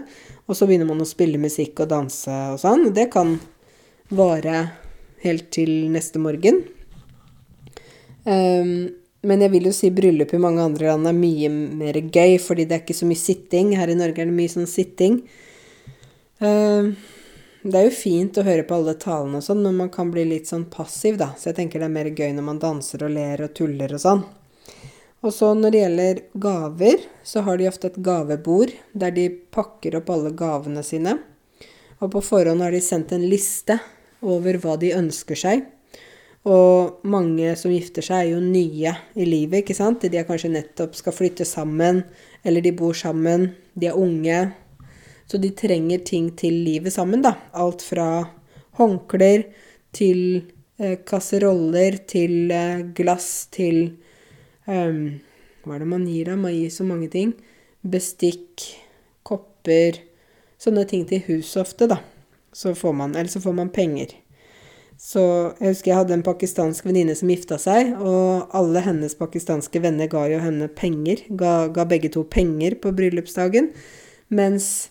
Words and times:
Og 0.50 0.58
så 0.58 0.66
begynner 0.66 0.88
man 0.88 1.02
å 1.04 1.06
spille 1.06 1.38
musikk 1.38 1.84
og 1.84 1.92
danse 1.92 2.34
og 2.54 2.58
sånn. 2.62 2.88
Det 2.94 3.06
kan 3.12 3.36
vare 4.10 4.64
helt 5.22 5.50
til 5.54 5.70
neste 5.92 6.20
morgen. 6.22 6.62
Um, 8.24 8.90
men 9.22 9.42
jeg 9.44 9.52
vil 9.52 9.68
jo 9.68 9.74
si 9.74 9.90
bryllup 9.94 10.34
i 10.34 10.42
mange 10.42 10.62
andre 10.64 10.88
land 10.90 11.06
er 11.06 11.14
mye 11.14 11.48
mer 11.52 11.98
gøy, 12.02 12.36
fordi 12.42 12.66
det 12.66 12.76
er 12.76 12.84
ikke 12.84 12.98
så 12.98 13.06
mye 13.06 13.22
sitting. 13.22 13.72
Her 13.78 13.92
i 13.92 13.98
Norge 13.98 14.22
er 14.22 14.30
det 14.30 14.34
mye 14.34 14.50
sånn 14.50 14.70
sitting. 14.70 15.20
Um, 16.42 16.94
det 17.62 17.78
er 17.78 17.86
jo 17.86 17.94
fint 17.94 18.38
å 18.38 18.42
høre 18.46 18.66
på 18.66 18.74
alle 18.74 18.96
talene 18.98 19.38
og 19.38 19.46
sånn, 19.46 19.62
men 19.62 19.78
man 19.78 19.90
kan 19.94 20.10
bli 20.10 20.24
litt 20.26 20.50
sånn 20.50 20.66
passiv, 20.70 21.20
da. 21.20 21.30
Så 21.38 21.52
jeg 21.52 21.60
tenker 21.60 21.78
det 21.78 21.86
er 21.86 21.94
mer 21.94 22.10
gøy 22.10 22.32
når 22.34 22.48
man 22.48 22.62
danser 22.62 23.06
og 23.06 23.14
ler 23.14 23.44
og 23.46 23.54
tuller 23.54 23.94
og 23.94 24.02
sånn. 24.02 24.24
Og 25.22 25.30
så 25.30 25.52
når 25.54 25.70
det 25.70 25.82
gjelder 25.84 26.20
gaver, 26.42 27.04
så 27.22 27.44
har 27.46 27.60
de 27.60 27.68
ofte 27.70 27.92
et 27.92 28.00
gavebord 28.02 28.74
der 28.98 29.14
de 29.14 29.28
pakker 29.54 30.00
opp 30.00 30.10
alle 30.10 30.32
gavene 30.34 30.82
sine. 30.82 31.14
Og 32.02 32.10
på 32.10 32.24
forhånd 32.26 32.64
har 32.64 32.74
de 32.74 32.82
sendt 32.82 33.14
en 33.14 33.28
liste 33.30 33.78
over 34.22 34.58
hva 34.62 34.78
de 34.80 34.92
ønsker 34.96 35.38
seg. 35.38 35.64
Og 36.42 37.04
mange 37.06 37.52
som 37.58 37.70
gifter 37.70 38.02
seg, 38.02 38.24
er 38.24 38.32
jo 38.32 38.40
nye 38.42 38.94
i 39.14 39.26
livet, 39.26 39.62
ikke 39.62 39.76
sant. 39.78 40.02
De 40.02 40.18
er 40.18 40.26
kanskje 40.26 40.50
nettopp 40.50 40.96
skal 40.98 41.14
flytte 41.14 41.46
sammen, 41.46 42.02
eller 42.42 42.64
de 42.64 42.74
bor 42.74 42.96
sammen, 42.98 43.52
de 43.78 43.90
er 43.90 43.98
unge. 43.98 44.40
Så 45.30 45.38
de 45.38 45.52
trenger 45.54 46.02
ting 46.06 46.32
til 46.38 46.64
livet 46.66 46.94
sammen, 46.94 47.22
da. 47.22 47.36
Alt 47.54 47.84
fra 47.86 48.08
håndklær 48.80 49.46
til 49.94 50.22
eh, 50.82 50.98
kasseroller 51.06 52.00
til 52.10 52.50
eh, 52.50 52.82
glass 52.96 53.46
til 53.54 53.84
um, 54.66 55.20
Hva 55.62 55.76
er 55.76 55.84
det 55.84 55.90
man 55.92 56.08
gir, 56.10 56.26
da? 56.26 56.34
Man 56.34 56.56
gir 56.56 56.72
så 56.74 56.86
mange 56.86 57.06
ting. 57.12 57.36
Bestikk, 57.86 58.66
kopper 59.22 60.02
Sånne 60.62 60.84
ting 60.86 61.02
til 61.10 61.22
huset 61.26 61.58
ofte, 61.64 61.88
da. 61.90 61.96
Så 62.53 62.74
får 62.76 62.92
man 62.92 63.16
Eller 63.16 63.30
så 63.32 63.40
får 63.40 63.53
man 63.57 63.72
penger. 63.72 64.12
Så 65.03 65.22
jeg 65.59 65.72
husker 65.72 65.90
jeg 65.90 65.98
hadde 65.98 66.14
en 66.14 66.22
pakistansk 66.22 66.86
venninne 66.86 67.14
som 67.18 67.30
gifta 67.32 67.57
seg, 67.59 67.96
og 67.98 68.53
alle 68.55 68.84
hennes 68.84 69.16
pakistanske 69.18 69.80
venner 69.82 70.07
ga 70.07 70.28
jo 70.30 70.38
henne 70.38 70.68
penger. 70.70 71.24
Ga, 71.38 71.66
ga 71.74 71.86
begge 71.90 72.12
to 72.14 72.22
penger 72.22 72.76
på 72.78 72.92
bryllupsdagen. 72.94 73.72
Mens 74.32 74.90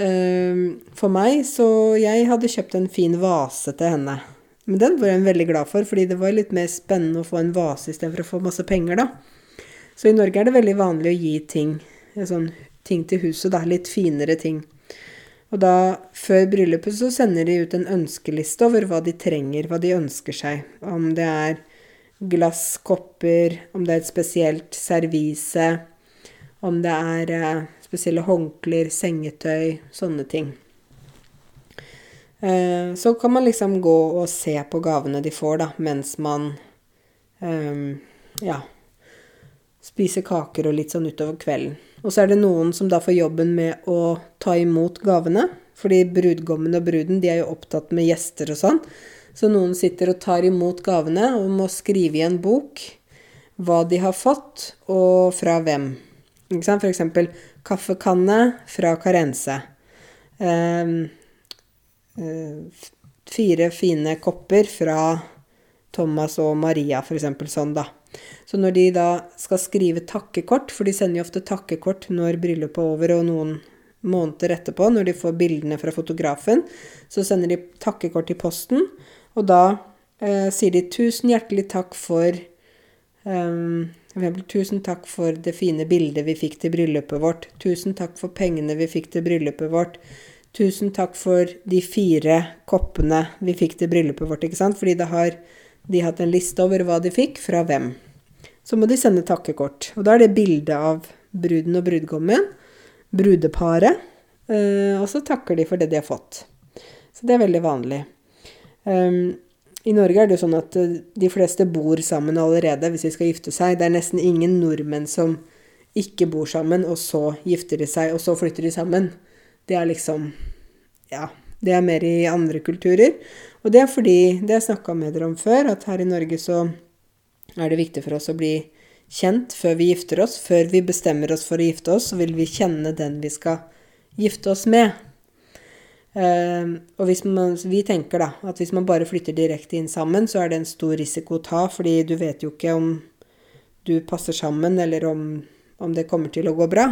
øh, 0.00 0.80
for 0.96 1.12
meg 1.12 1.44
så 1.46 1.68
Jeg 2.00 2.26
hadde 2.30 2.50
kjøpt 2.50 2.78
en 2.78 2.88
fin 2.88 3.18
vase 3.20 3.76
til 3.76 3.98
henne. 3.98 4.16
Men 4.64 4.80
den 4.80 4.96
var 5.00 5.12
hun 5.12 5.28
veldig 5.28 5.46
glad 5.50 5.68
for, 5.68 5.84
fordi 5.84 6.06
det 6.06 6.18
var 6.20 6.32
litt 6.32 6.52
mer 6.56 6.68
spennende 6.70 7.20
å 7.20 7.26
få 7.26 7.40
en 7.40 7.52
vase 7.52 7.90
istedenfor 7.92 8.24
å 8.24 8.28
få 8.28 8.42
masse 8.44 8.64
penger, 8.64 9.00
da. 9.00 9.08
Så 9.98 10.08
i 10.08 10.16
Norge 10.16 10.40
er 10.40 10.46
det 10.46 10.54
veldig 10.54 10.76
vanlig 10.78 11.10
å 11.10 11.20
gi 11.20 11.32
ting, 11.50 11.72
sånn, 12.16 12.50
ting 12.86 13.02
til 13.08 13.20
huset, 13.26 13.50
da. 13.52 13.64
Litt 13.66 13.90
finere 13.90 14.36
ting. 14.40 14.62
Og 15.50 15.58
da, 15.58 15.74
før 16.14 16.46
bryllupet, 16.52 16.94
så 16.94 17.10
sender 17.10 17.48
de 17.48 17.58
ut 17.64 17.74
en 17.74 17.88
ønskeliste 17.90 18.68
over 18.68 18.86
hva 18.86 19.00
de 19.02 19.16
trenger, 19.18 19.66
hva 19.66 19.80
de 19.82 19.96
ønsker 19.96 20.36
seg. 20.36 20.62
Om 20.86 21.10
det 21.18 21.26
er 21.26 21.58
glass, 22.20 22.78
kopper, 22.86 23.56
om 23.74 23.86
det 23.86 23.96
er 23.96 24.02
et 24.02 24.10
spesielt 24.10 24.76
servise, 24.76 25.68
om 26.60 26.78
det 26.84 26.92
er 26.92 27.34
eh, 27.34 27.62
spesielle 27.82 28.22
håndklær, 28.26 28.92
sengetøy, 28.94 29.80
sånne 29.96 30.26
ting. 30.30 30.52
Eh, 32.40 32.94
så 32.94 33.14
kan 33.18 33.32
man 33.32 33.48
liksom 33.48 33.80
gå 33.82 33.98
og 34.20 34.28
se 34.30 34.54
på 34.70 34.80
gavene 34.84 35.24
de 35.24 35.32
får, 35.34 35.58
da, 35.64 35.70
mens 35.82 36.14
man 36.22 36.52
eh, 37.42 37.98
ja, 38.46 38.60
spiser 39.82 40.22
kaker 40.22 40.70
og 40.70 40.78
litt 40.78 40.94
sånn 40.94 41.10
utover 41.10 41.40
kvelden. 41.40 41.78
Og 42.00 42.12
så 42.12 42.22
er 42.22 42.32
det 42.32 42.40
noen 42.40 42.72
som 42.76 42.88
da 42.88 43.00
får 43.02 43.16
jobben 43.16 43.54
med 43.56 43.88
å 43.90 44.18
ta 44.42 44.56
imot 44.56 45.02
gavene. 45.04 45.48
Fordi 45.80 46.02
brudgommen 46.12 46.76
og 46.76 46.84
bruden 46.88 47.22
de 47.22 47.30
er 47.32 47.40
jo 47.40 47.52
opptatt 47.54 47.92
med 47.96 48.08
gjester 48.08 48.52
og 48.52 48.60
sånn. 48.60 48.80
Så 49.36 49.48
noen 49.48 49.72
sitter 49.78 50.12
og 50.12 50.20
tar 50.22 50.44
imot 50.44 50.82
gavene 50.84 51.32
og 51.38 51.48
må 51.54 51.68
skrive 51.72 52.20
i 52.20 52.26
en 52.26 52.40
bok 52.42 52.82
hva 53.60 53.82
de 53.88 53.98
har 54.00 54.14
fått, 54.16 54.70
og 54.88 55.34
fra 55.36 55.58
hvem. 55.60 55.90
Ikke 56.48 56.64
sant? 56.64 56.82
For 56.82 56.88
eksempel 56.88 57.28
kaffekanne 57.66 58.38
fra 58.70 58.94
Karense. 59.00 59.58
Um, 60.40 60.94
uh, 62.16 62.88
fire 63.30 63.68
fine 63.76 64.16
kopper 64.24 64.68
fra 64.70 64.96
Thomas 65.92 66.38
og 66.40 66.56
Maria, 66.62 67.02
for 67.04 67.20
eksempel 67.20 67.50
sånn, 67.52 67.74
da. 67.76 67.84
Så 68.48 68.58
når 68.60 68.74
de 68.76 68.86
da 68.94 69.08
skal 69.40 69.60
skrive 69.62 70.04
takkekort, 70.08 70.72
for 70.74 70.88
de 70.88 70.94
sender 70.96 71.20
jo 71.20 71.26
ofte 71.26 71.42
takkekort 71.46 72.08
når 72.12 72.40
bryllupet 72.42 72.82
er 72.82 72.94
over 72.94 73.14
og 73.18 73.28
noen 73.28 73.54
måneder 74.00 74.54
etterpå, 74.56 74.88
når 74.92 75.10
de 75.10 75.16
får 75.16 75.36
bildene 75.38 75.78
fra 75.80 75.92
fotografen, 75.94 76.64
så 77.12 77.24
sender 77.26 77.52
de 77.52 77.60
takkekort 77.82 78.32
i 78.32 78.38
posten, 78.38 78.86
og 79.36 79.46
da 79.50 79.62
eh, 80.24 80.48
sier 80.54 80.72
de 80.74 80.86
'tusen 80.88 81.32
hjertelig 81.34 81.68
takk 81.72 81.96
for 81.98 82.38
um, 83.24 83.90
Tusen 84.50 84.80
takk 84.82 85.06
for 85.06 85.36
det 85.38 85.52
fine 85.54 85.84
bildet 85.86 86.24
vi 86.26 86.34
fikk 86.34 86.56
til 86.58 86.72
bryllupet 86.74 87.20
vårt. 87.22 87.46
Tusen 87.62 87.94
takk 87.94 88.18
for 88.18 88.34
pengene 88.34 88.74
vi 88.74 88.88
fikk 88.90 89.12
til 89.12 89.22
bryllupet 89.22 89.70
vårt. 89.70 90.00
Tusen 90.52 90.90
takk 90.90 91.14
for 91.14 91.46
de 91.46 91.80
fire 91.80 92.40
koppene 92.66 93.28
vi 93.38 93.54
fikk 93.54 93.78
til 93.78 93.90
bryllupet 93.92 94.26
vårt, 94.26 94.42
ikke 94.42 94.58
sant? 94.58 94.78
Fordi 94.80 94.96
det 94.98 95.06
har 95.12 95.36
de 95.88 96.02
hatt 96.04 96.20
en 96.20 96.30
liste 96.32 96.62
over 96.62 96.84
hva 96.86 97.00
de 97.02 97.12
fikk, 97.14 97.40
fra 97.42 97.62
hvem. 97.66 97.92
Så 98.66 98.76
må 98.78 98.86
de 98.86 98.98
sende 99.00 99.24
takkekort. 99.26 99.92
Og 99.96 100.06
da 100.06 100.14
er 100.14 100.24
det 100.24 100.34
bilde 100.36 100.76
av 100.76 101.06
bruden 101.30 101.78
og 101.78 101.86
brudgommen, 101.86 102.48
brudeparet, 103.10 104.00
eh, 104.50 104.96
og 105.00 105.08
så 105.10 105.22
takker 105.26 105.58
de 105.58 105.66
for 105.66 105.80
det 105.80 105.90
de 105.90 105.98
har 105.98 106.06
fått. 106.06 106.44
Så 107.14 107.26
det 107.26 107.36
er 107.36 107.44
veldig 107.44 107.62
vanlig. 107.64 108.04
Um, 108.84 109.36
I 109.84 109.92
Norge 109.96 110.22
er 110.22 110.28
det 110.28 110.38
jo 110.38 110.44
sånn 110.44 110.58
at 110.58 110.76
eh, 110.78 111.00
de 111.18 111.30
fleste 111.32 111.66
bor 111.68 112.00
sammen 112.04 112.38
allerede 112.40 112.92
hvis 112.92 113.08
de 113.08 113.14
skal 113.14 113.32
gifte 113.32 113.54
seg. 113.54 113.78
Det 113.80 113.88
er 113.88 113.96
nesten 113.96 114.22
ingen 114.22 114.58
nordmenn 114.62 115.08
som 115.10 115.38
ikke 115.98 116.28
bor 116.30 116.46
sammen, 116.46 116.84
og 116.86 116.98
så 117.02 117.32
gifter 117.42 117.80
de 117.80 117.88
seg, 117.90 118.14
og 118.14 118.22
så 118.22 118.36
flytter 118.38 118.66
de 118.66 118.74
sammen. 118.74 119.10
Det 119.66 119.78
er 119.78 119.90
liksom 119.90 120.32
Ja. 121.10 121.28
Det 121.60 121.74
er 121.76 121.84
mer 121.84 122.04
i 122.06 122.24
andre 122.30 122.62
kulturer. 122.64 123.16
Og 123.64 123.72
det 123.74 123.82
er 123.82 123.90
fordi, 123.90 124.40
det 124.40 124.56
jeg 124.56 124.68
snakka 124.70 124.94
med 124.96 125.14
dere 125.14 125.28
om 125.28 125.36
før, 125.36 125.72
at 125.74 125.84
her 125.88 126.00
i 126.00 126.08
Norge 126.08 126.38
så 126.40 126.62
er 127.58 127.68
det 127.68 127.80
viktig 127.80 128.04
for 128.04 128.16
oss 128.16 128.30
å 128.32 128.36
bli 128.38 128.54
kjent 129.10 129.52
før 129.56 129.76
vi 129.80 129.90
gifter 129.90 130.22
oss. 130.24 130.38
Før 130.40 130.70
vi 130.72 130.82
bestemmer 130.86 131.32
oss 131.34 131.44
for 131.48 131.60
å 131.60 131.68
gifte 131.68 131.96
oss, 131.98 132.10
så 132.12 132.18
vil 132.20 132.32
vi 132.38 132.48
kjenne 132.48 132.94
den 132.96 133.20
vi 133.20 133.32
skal 133.32 133.64
gifte 134.20 134.54
oss 134.54 134.66
med. 134.70 134.94
Uh, 136.10 136.80
og 136.98 137.06
hvis 137.06 137.22
man, 137.22 137.54
vi 137.70 137.84
tenker 137.86 138.18
da 138.18 138.32
at 138.50 138.58
hvis 138.58 138.72
man 138.74 138.86
bare 138.88 139.06
flytter 139.06 139.36
direkte 139.36 139.76
inn 139.78 139.86
sammen, 139.90 140.26
så 140.26 140.40
er 140.42 140.50
det 140.50 140.58
en 140.58 140.66
stor 140.66 140.96
risiko 140.98 141.38
å 141.38 141.44
ta, 141.46 141.66
fordi 141.70 142.00
du 142.08 142.16
vet 142.18 142.42
jo 142.42 142.50
ikke 142.50 142.74
om 142.74 142.88
du 143.86 144.00
passer 144.08 144.34
sammen, 144.36 144.78
eller 144.82 145.06
om, 145.06 145.22
om 145.78 145.94
det 145.94 146.08
kommer 146.10 146.32
til 146.34 146.50
å 146.50 146.56
gå 146.58 146.66
bra. 146.72 146.88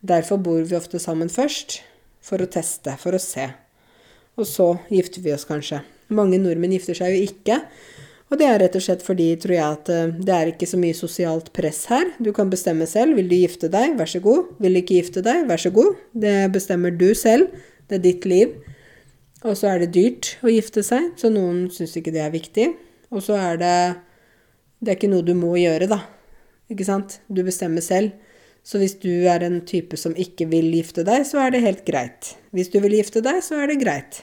Derfor 0.00 0.40
bor 0.42 0.64
vi 0.66 0.76
ofte 0.76 0.98
sammen 1.02 1.30
først, 1.30 1.80
for 2.24 2.42
å 2.42 2.48
teste, 2.50 2.96
for 3.00 3.16
å 3.16 3.22
se. 3.22 3.46
Og 4.38 4.46
så 4.48 4.68
gifter 4.92 5.24
vi 5.24 5.34
oss 5.34 5.48
kanskje. 5.48 5.82
Mange 6.14 6.38
nordmenn 6.42 6.74
gifter 6.74 6.96
seg 6.98 7.14
jo 7.14 7.24
ikke. 7.30 7.60
Og 8.30 8.38
det 8.38 8.46
er 8.46 8.60
rett 8.62 8.76
og 8.78 8.82
slett 8.84 9.02
fordi, 9.02 9.32
tror 9.42 9.56
jeg, 9.56 9.76
at 9.78 9.90
eh, 9.90 10.12
det 10.22 10.34
er 10.34 10.52
ikke 10.52 10.68
så 10.70 10.78
mye 10.78 10.94
sosialt 10.94 11.50
press 11.56 11.82
her. 11.90 12.12
Du 12.22 12.30
kan 12.34 12.50
bestemme 12.50 12.86
selv. 12.86 13.16
Vil 13.18 13.30
du 13.30 13.34
gifte 13.40 13.70
deg, 13.72 13.96
vær 13.98 14.10
så 14.10 14.22
god. 14.22 14.52
Vil 14.62 14.76
du 14.76 14.80
ikke 14.82 15.00
gifte 15.00 15.24
deg, 15.26 15.48
vær 15.50 15.62
så 15.62 15.72
god. 15.74 15.98
Det 16.14 16.36
bestemmer 16.54 16.94
du 16.94 17.08
selv. 17.18 17.50
Det 17.90 17.98
er 17.98 18.04
ditt 18.06 18.28
liv. 18.30 18.54
Og 19.42 19.56
så 19.58 19.72
er 19.72 19.82
det 19.82 19.94
dyrt 19.96 20.34
å 20.44 20.52
gifte 20.52 20.84
seg, 20.84 21.14
så 21.18 21.30
noen 21.32 21.64
syns 21.72 21.96
ikke 21.96 22.12
det 22.14 22.22
er 22.22 22.32
viktig. 22.34 22.68
Og 23.10 23.24
så 23.24 23.38
er 23.40 23.60
det 23.60 23.76
Det 24.80 24.92
er 24.92 24.96
ikke 24.96 25.10
noe 25.12 25.24
du 25.26 25.34
må 25.36 25.50
gjøre, 25.60 25.90
da. 25.90 25.98
Ikke 26.72 26.86
sant? 26.86 27.18
Du 27.28 27.42
bestemmer 27.44 27.84
selv. 27.84 28.14
Så 28.62 28.80
hvis 28.80 28.96
du 29.00 29.10
er 29.30 29.42
en 29.44 29.60
type 29.66 29.96
som 29.98 30.14
ikke 30.18 30.46
vil 30.50 30.68
gifte 30.74 31.04
deg, 31.06 31.24
så 31.26 31.40
er 31.44 31.54
det 31.54 31.62
helt 31.64 31.86
greit. 31.86 32.34
Hvis 32.54 32.70
du 32.72 32.78
vil 32.84 32.98
gifte 32.98 33.22
deg, 33.24 33.40
så 33.44 33.62
er 33.62 33.72
det 33.72 33.80
greit. 33.80 34.22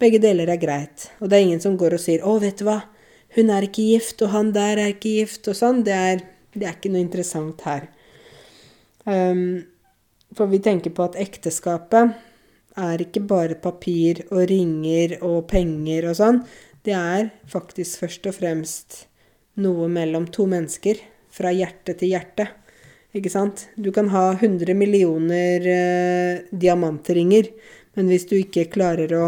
Begge 0.00 0.20
deler 0.22 0.48
er 0.48 0.60
greit. 0.60 1.10
Og 1.20 1.28
det 1.28 1.36
er 1.38 1.46
ingen 1.46 1.60
som 1.62 1.76
går 1.76 1.94
og 1.98 2.00
sier 2.00 2.24
'Å, 2.24 2.40
vet 2.40 2.58
du 2.58 2.64
hva', 2.64 2.88
hun 3.36 3.50
er 3.50 3.66
ikke 3.66 3.86
gift, 3.94 4.22
og 4.22 4.32
han 4.34 4.52
der 4.52 4.80
er 4.80 4.94
ikke 4.94 5.20
gift, 5.20 5.46
og 5.48 5.54
sånn. 5.54 5.84
Det 5.86 5.94
er, 5.94 6.22
det 6.54 6.66
er 6.66 6.74
ikke 6.74 6.90
noe 6.90 7.04
interessant 7.04 7.60
her. 7.62 7.86
Um, 9.06 9.66
for 10.34 10.50
vi 10.50 10.58
tenker 10.62 10.90
på 10.94 11.06
at 11.06 11.18
ekteskapet 11.18 12.16
er 12.80 13.02
ikke 13.02 13.22
bare 13.26 13.58
papir 13.58 14.24
og 14.30 14.48
ringer 14.50 15.18
og 15.26 15.46
penger 15.50 16.10
og 16.10 16.18
sånn. 16.18 16.42
Det 16.86 16.96
er 16.96 17.30
faktisk 17.50 18.02
først 18.02 18.26
og 18.30 18.36
fremst 18.38 19.04
noe 19.60 19.88
mellom 19.92 20.26
to 20.32 20.46
mennesker. 20.50 20.98
Fra 21.30 21.52
hjerte 21.54 21.94
til 21.94 22.10
hjerte. 22.10 22.48
Ikke 23.16 23.32
sant? 23.32 23.66
Du 23.74 23.90
kan 23.92 24.08
ha 24.12 24.30
100 24.36 24.74
millioner 24.78 25.66
eh, 25.66 26.42
diamantringer, 26.50 27.50
men 27.98 28.10
hvis 28.10 28.28
du 28.30 28.36
ikke 28.38 28.68
klarer 28.70 29.14
å 29.18 29.24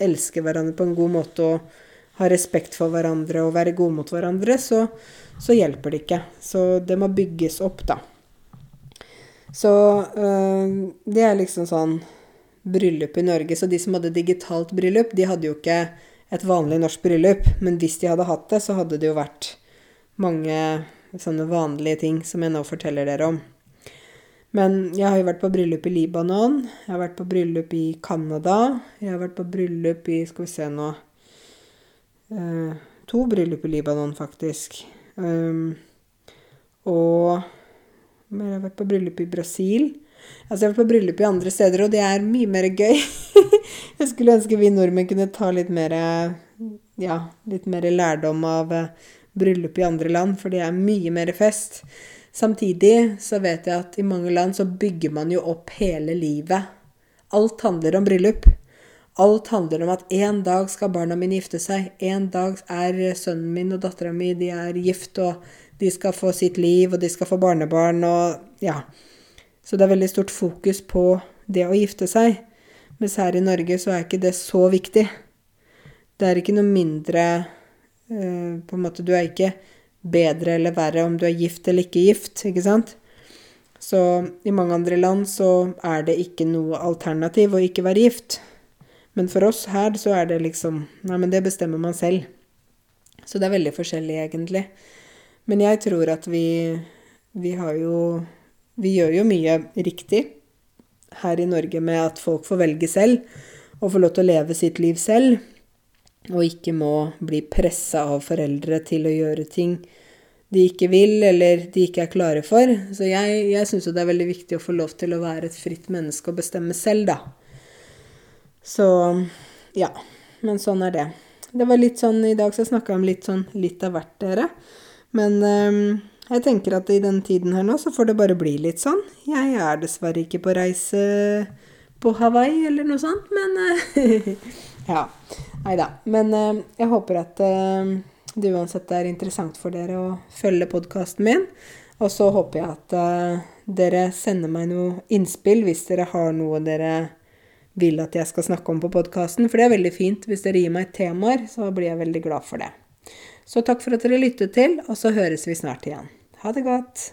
elske 0.00 0.40
hverandre 0.44 0.76
på 0.78 0.86
en 0.86 0.94
god 0.96 1.12
måte 1.12 1.44
og 1.44 1.82
ha 2.18 2.28
respekt 2.30 2.76
for 2.78 2.90
hverandre 2.92 3.44
og 3.44 3.52
være 3.54 3.76
gode 3.76 3.98
mot 3.98 4.12
hverandre, 4.12 4.56
så, 4.58 4.86
så, 5.36 5.52
hjelper 5.54 5.92
det 5.92 6.02
ikke. 6.02 6.22
Så 6.40 6.62
det 6.80 6.96
må 6.98 7.10
bygges 7.12 7.60
opp, 7.66 7.84
da. 7.86 8.00
Så 9.54 9.72
øh, 10.08 10.72
det 11.04 11.24
er 11.24 11.38
liksom 11.38 11.68
sånn 11.68 11.98
bryllup 12.68 13.16
i 13.20 13.24
Norge. 13.28 13.56
Så 13.56 13.68
de 13.70 13.78
som 13.80 13.96
hadde 13.96 14.14
digitalt 14.16 14.72
bryllup, 14.76 15.12
de 15.16 15.28
hadde 15.28 15.50
jo 15.50 15.56
ikke 15.56 15.82
et 16.32 16.44
vanlig 16.44 16.80
norsk 16.82 17.04
bryllup. 17.04 17.46
Men 17.64 17.78
hvis 17.80 18.00
de 18.02 18.10
hadde 18.10 18.28
hatt 18.28 18.48
det, 18.50 18.60
så 18.64 18.76
hadde 18.80 18.98
det 19.00 19.12
jo 19.12 19.16
vært 19.18 19.54
mange 20.18 20.58
sånne 21.16 21.48
vanlige 21.48 22.02
ting 22.04 22.20
som 22.26 22.44
jeg 22.44 22.52
nå 22.52 22.60
forteller 22.68 23.08
dere 23.08 23.32
om. 23.32 23.40
Men 24.56 24.78
jeg 24.96 25.08
har 25.08 25.18
jo 25.20 25.26
vært 25.28 25.42
på 25.42 25.52
bryllup 25.52 25.86
i 25.88 25.92
Libanon, 25.92 26.62
jeg 26.86 26.92
har 26.92 27.02
vært 27.02 27.18
på 27.18 27.26
bryllup 27.28 27.74
i 27.76 27.86
Canada, 28.04 28.78
jeg 29.00 29.12
har 29.12 29.20
vært 29.20 29.36
på 29.36 29.44
bryllup 29.48 30.08
i 30.08 30.22
Skal 30.28 30.46
vi 30.46 30.52
se 30.52 30.68
nå 30.72 30.94
Eh, 32.30 32.72
to 33.06 33.26
bryllup 33.26 33.64
i 33.64 33.68
Libanon, 33.68 34.14
faktisk. 34.14 34.82
Um, 35.14 35.76
og 36.84 37.40
jeg 38.28 38.52
har 38.52 38.60
vært 38.66 38.76
på 38.76 38.86
bryllup 38.88 39.22
i 39.24 39.28
Brasil. 39.32 39.86
Altså, 40.48 40.60
jeg 40.60 40.66
har 40.66 40.74
vært 40.74 40.82
på 40.82 40.90
bryllup 40.90 41.22
i 41.22 41.28
andre 41.28 41.52
steder, 41.52 41.84
og 41.84 41.94
det 41.94 42.02
er 42.04 42.26
mye 42.26 42.50
mer 42.52 42.68
gøy. 42.68 43.00
jeg 44.00 44.10
skulle 44.10 44.36
ønske 44.36 44.60
vi 44.60 44.68
nordmenn 44.74 45.08
kunne 45.08 45.30
ta 45.32 45.48
litt 45.56 45.72
mer, 45.72 45.94
ja, 47.00 47.18
litt 47.48 47.68
mer 47.70 47.88
lærdom 47.88 48.44
av 48.44 48.76
eh, 48.76 49.08
bryllup 49.38 49.78
i 49.78 49.86
andre 49.86 50.12
land, 50.12 50.38
for 50.40 50.52
det 50.52 50.62
er 50.64 50.74
mye 50.74 51.12
mer 51.14 51.32
fest. 51.36 51.82
Samtidig 52.34 53.18
så 53.22 53.40
vet 53.42 53.66
jeg 53.66 53.82
at 53.82 53.98
i 53.98 54.06
mange 54.06 54.30
land 54.30 54.56
så 54.56 54.66
bygger 54.68 55.14
man 55.14 55.32
jo 55.32 55.42
opp 55.50 55.72
hele 55.78 56.14
livet. 56.14 56.74
Alt 57.34 57.60
handler 57.66 57.96
om 57.98 58.06
bryllup. 58.06 58.46
Alt 59.18 59.48
handler 59.50 59.82
om 59.82 59.90
at 59.96 60.04
en 60.14 60.42
dag 60.46 60.68
skal 60.70 60.92
barna 60.94 61.16
mine 61.18 61.40
gifte 61.40 61.58
seg. 61.58 61.90
En 61.98 62.28
dag 62.30 62.60
er 62.70 63.00
sønnen 63.18 63.50
min 63.56 63.74
og 63.74 63.82
dattera 63.82 64.12
mi 64.14 64.30
de 64.38 64.52
er 64.54 64.78
gift, 64.78 65.18
og 65.18 65.42
de 65.82 65.90
skal 65.90 66.14
få 66.14 66.30
sitt 66.34 66.58
liv, 66.58 66.94
og 66.94 67.02
de 67.02 67.10
skal 67.10 67.26
få 67.26 67.40
barnebarn, 67.42 68.04
og 68.06 68.62
ja. 68.62 68.84
Så 69.64 69.76
det 69.76 69.88
er 69.88 69.94
veldig 69.96 70.10
stort 70.12 70.30
fokus 70.30 70.80
på 70.86 71.18
det 71.50 71.66
å 71.66 71.74
gifte 71.74 72.06
seg. 72.06 72.38
Mens 73.02 73.18
her 73.18 73.34
i 73.34 73.42
Norge 73.42 73.78
så 73.82 73.96
er 73.96 74.06
ikke 74.06 74.22
det 74.22 74.34
så 74.38 74.68
viktig. 74.70 75.08
Det 76.18 76.26
er 76.26 76.38
ikke 76.40 76.54
noe 76.54 76.66
mindre 76.66 77.24
På 78.08 78.76
en 78.76 78.84
måte, 78.84 79.04
du 79.04 79.12
er 79.12 79.28
ikke 79.28 79.52
bedre 80.00 80.54
eller 80.56 80.72
verre 80.76 81.04
om 81.04 81.18
du 81.18 81.26
er 81.28 81.36
gift 81.36 81.68
eller 81.68 81.84
ikke 81.84 82.06
gift, 82.08 82.44
ikke 82.48 82.64
sant? 82.64 82.94
Så 83.78 84.00
i 84.44 84.52
mange 84.54 84.74
andre 84.74 84.96
land 84.98 85.26
så 85.30 85.74
er 85.86 86.06
det 86.06 86.18
ikke 86.18 86.46
noe 86.48 86.80
alternativ 86.82 87.54
å 87.54 87.62
ikke 87.62 87.84
være 87.86 88.08
gift. 88.08 88.38
Men 89.18 89.30
for 89.30 89.46
oss 89.48 89.66
her 89.70 89.94
så 89.98 90.14
er 90.18 90.30
det 90.30 90.42
liksom 90.44 90.84
Nei, 91.08 91.18
men 91.18 91.30
det 91.30 91.44
bestemmer 91.46 91.80
man 91.82 91.96
selv. 91.96 92.26
Så 93.26 93.38
det 93.38 93.48
er 93.48 93.56
veldig 93.56 93.74
forskjellig, 93.76 94.18
egentlig. 94.24 94.64
Men 95.48 95.62
jeg 95.64 95.82
tror 95.88 96.14
at 96.14 96.26
vi 96.30 96.78
Vi 97.32 97.52
har 97.58 97.74
jo 97.76 98.24
Vi 98.78 98.94
gjør 98.98 99.20
jo 99.20 99.24
mye 99.26 99.58
riktig 99.76 100.24
her 101.22 101.40
i 101.40 101.48
Norge 101.48 101.80
med 101.80 101.98
at 101.98 102.18
folk 102.20 102.44
får 102.44 102.60
velge 102.60 102.88
selv 102.88 103.24
og 103.80 103.92
får 103.92 104.02
lov 104.02 104.12
til 104.14 104.26
å 104.26 104.28
leve 104.28 104.54
sitt 104.54 104.78
liv 104.78 104.98
selv. 105.00 105.38
Og 106.34 106.44
ikke 106.44 106.74
må 106.76 106.92
bli 107.24 107.40
pressa 107.48 108.04
av 108.12 108.20
foreldre 108.26 108.82
til 108.86 109.08
å 109.08 109.14
gjøre 109.14 109.46
ting 109.48 109.78
de 110.48 110.64
ikke 110.64 110.88
vil, 110.88 111.18
eller 111.28 111.66
de 111.72 111.84
ikke 111.84 112.06
er 112.06 112.12
klare 112.12 112.42
for. 112.44 112.70
Så 112.96 113.08
jeg, 113.08 113.40
jeg 113.52 113.68
syns 113.68 113.88
jo 113.88 113.92
det 113.96 114.04
er 114.04 114.10
veldig 114.10 114.28
viktig 114.30 114.56
å 114.56 114.62
få 114.62 114.74
lov 114.76 114.94
til 115.00 115.12
å 115.12 115.20
være 115.20 115.50
et 115.50 115.56
fritt 115.56 115.90
menneske 115.92 116.32
og 116.32 116.38
bestemme 116.40 116.76
selv, 116.76 117.10
da. 117.10 117.18
Så 118.64 118.86
ja. 119.76 119.92
Men 120.44 120.60
sånn 120.62 120.84
er 120.86 120.94
det. 120.94 121.06
Det 121.50 121.66
var 121.66 121.80
litt 121.80 121.98
sånn 121.98 122.20
I 122.28 122.36
dag 122.38 122.52
så 122.54 122.62
snakka 122.68 122.92
jeg 122.92 123.00
om 123.00 123.06
litt 123.08 123.26
sånn 123.26 123.40
litt 123.58 123.82
av 123.82 123.96
hvert, 123.96 124.14
dere. 124.22 124.46
Men 125.16 125.38
um, 125.42 125.80
jeg 126.28 126.44
tenker 126.44 126.76
at 126.76 126.90
i 126.92 127.00
den 127.02 127.22
tiden 127.26 127.56
her 127.56 127.64
nå 127.66 127.78
så 127.80 127.90
får 127.94 128.10
det 128.10 128.18
bare 128.20 128.36
bli 128.38 128.54
litt 128.62 128.82
sånn. 128.82 129.00
Jeg 129.26 129.56
er 129.56 129.80
dessverre 129.82 130.22
ikke 130.22 130.42
på 130.44 130.54
reise 130.56 131.02
på 131.98 132.12
Hawaii 132.20 132.68
eller 132.68 132.86
noe 132.86 133.00
sånt, 133.02 133.32
men 133.34 133.56
uh, 133.58 134.52
Ja. 134.88 135.04
Nei 135.64 135.76
da. 135.78 135.90
Men 136.08 136.32
uh, 136.34 136.62
jeg 136.80 136.90
håper 136.90 137.20
at 137.22 137.42
uh, 137.44 137.92
det 138.34 138.54
uansett 138.54 138.90
er 138.96 139.10
interessant 139.10 139.60
for 139.60 139.74
dere 139.74 140.00
å 140.00 140.08
følge 140.32 140.70
podkasten 140.72 141.28
min. 141.28 141.46
Og 141.98 142.12
så 142.14 142.28
håper 142.30 142.60
jeg 142.60 142.74
at 142.76 142.92
dere 143.66 144.04
sender 144.14 144.52
meg 144.52 144.68
noe 144.70 145.00
innspill 145.10 145.64
hvis 145.66 145.80
dere 145.88 146.04
har 146.12 146.28
noe 146.36 146.60
dere 146.62 146.92
vil 147.78 147.98
at 148.02 148.14
jeg 148.14 148.30
skal 148.30 148.46
snakke 148.50 148.72
om 148.72 148.80
på 148.82 148.90
podkasten. 148.94 149.48
For 149.50 149.58
det 149.58 149.66
er 149.66 149.74
veldig 149.76 149.94
fint. 149.94 150.28
Hvis 150.30 150.44
dere 150.46 150.62
gir 150.62 150.74
meg 150.74 150.92
temaer, 150.96 151.46
så 151.50 151.70
blir 151.74 151.90
jeg 151.90 152.02
veldig 152.02 152.24
glad 152.24 152.46
for 152.46 152.62
det. 152.62 152.70
Så 153.48 153.64
takk 153.66 153.82
for 153.84 153.96
at 153.96 154.04
dere 154.04 154.20
lyttet 154.20 154.54
til, 154.56 154.78
og 154.86 154.98
så 155.00 155.14
høres 155.16 155.48
vi 155.48 155.56
snart 155.58 155.88
igjen. 155.88 156.10
Ha 156.44 156.54
det 156.54 156.66
godt. 156.66 157.08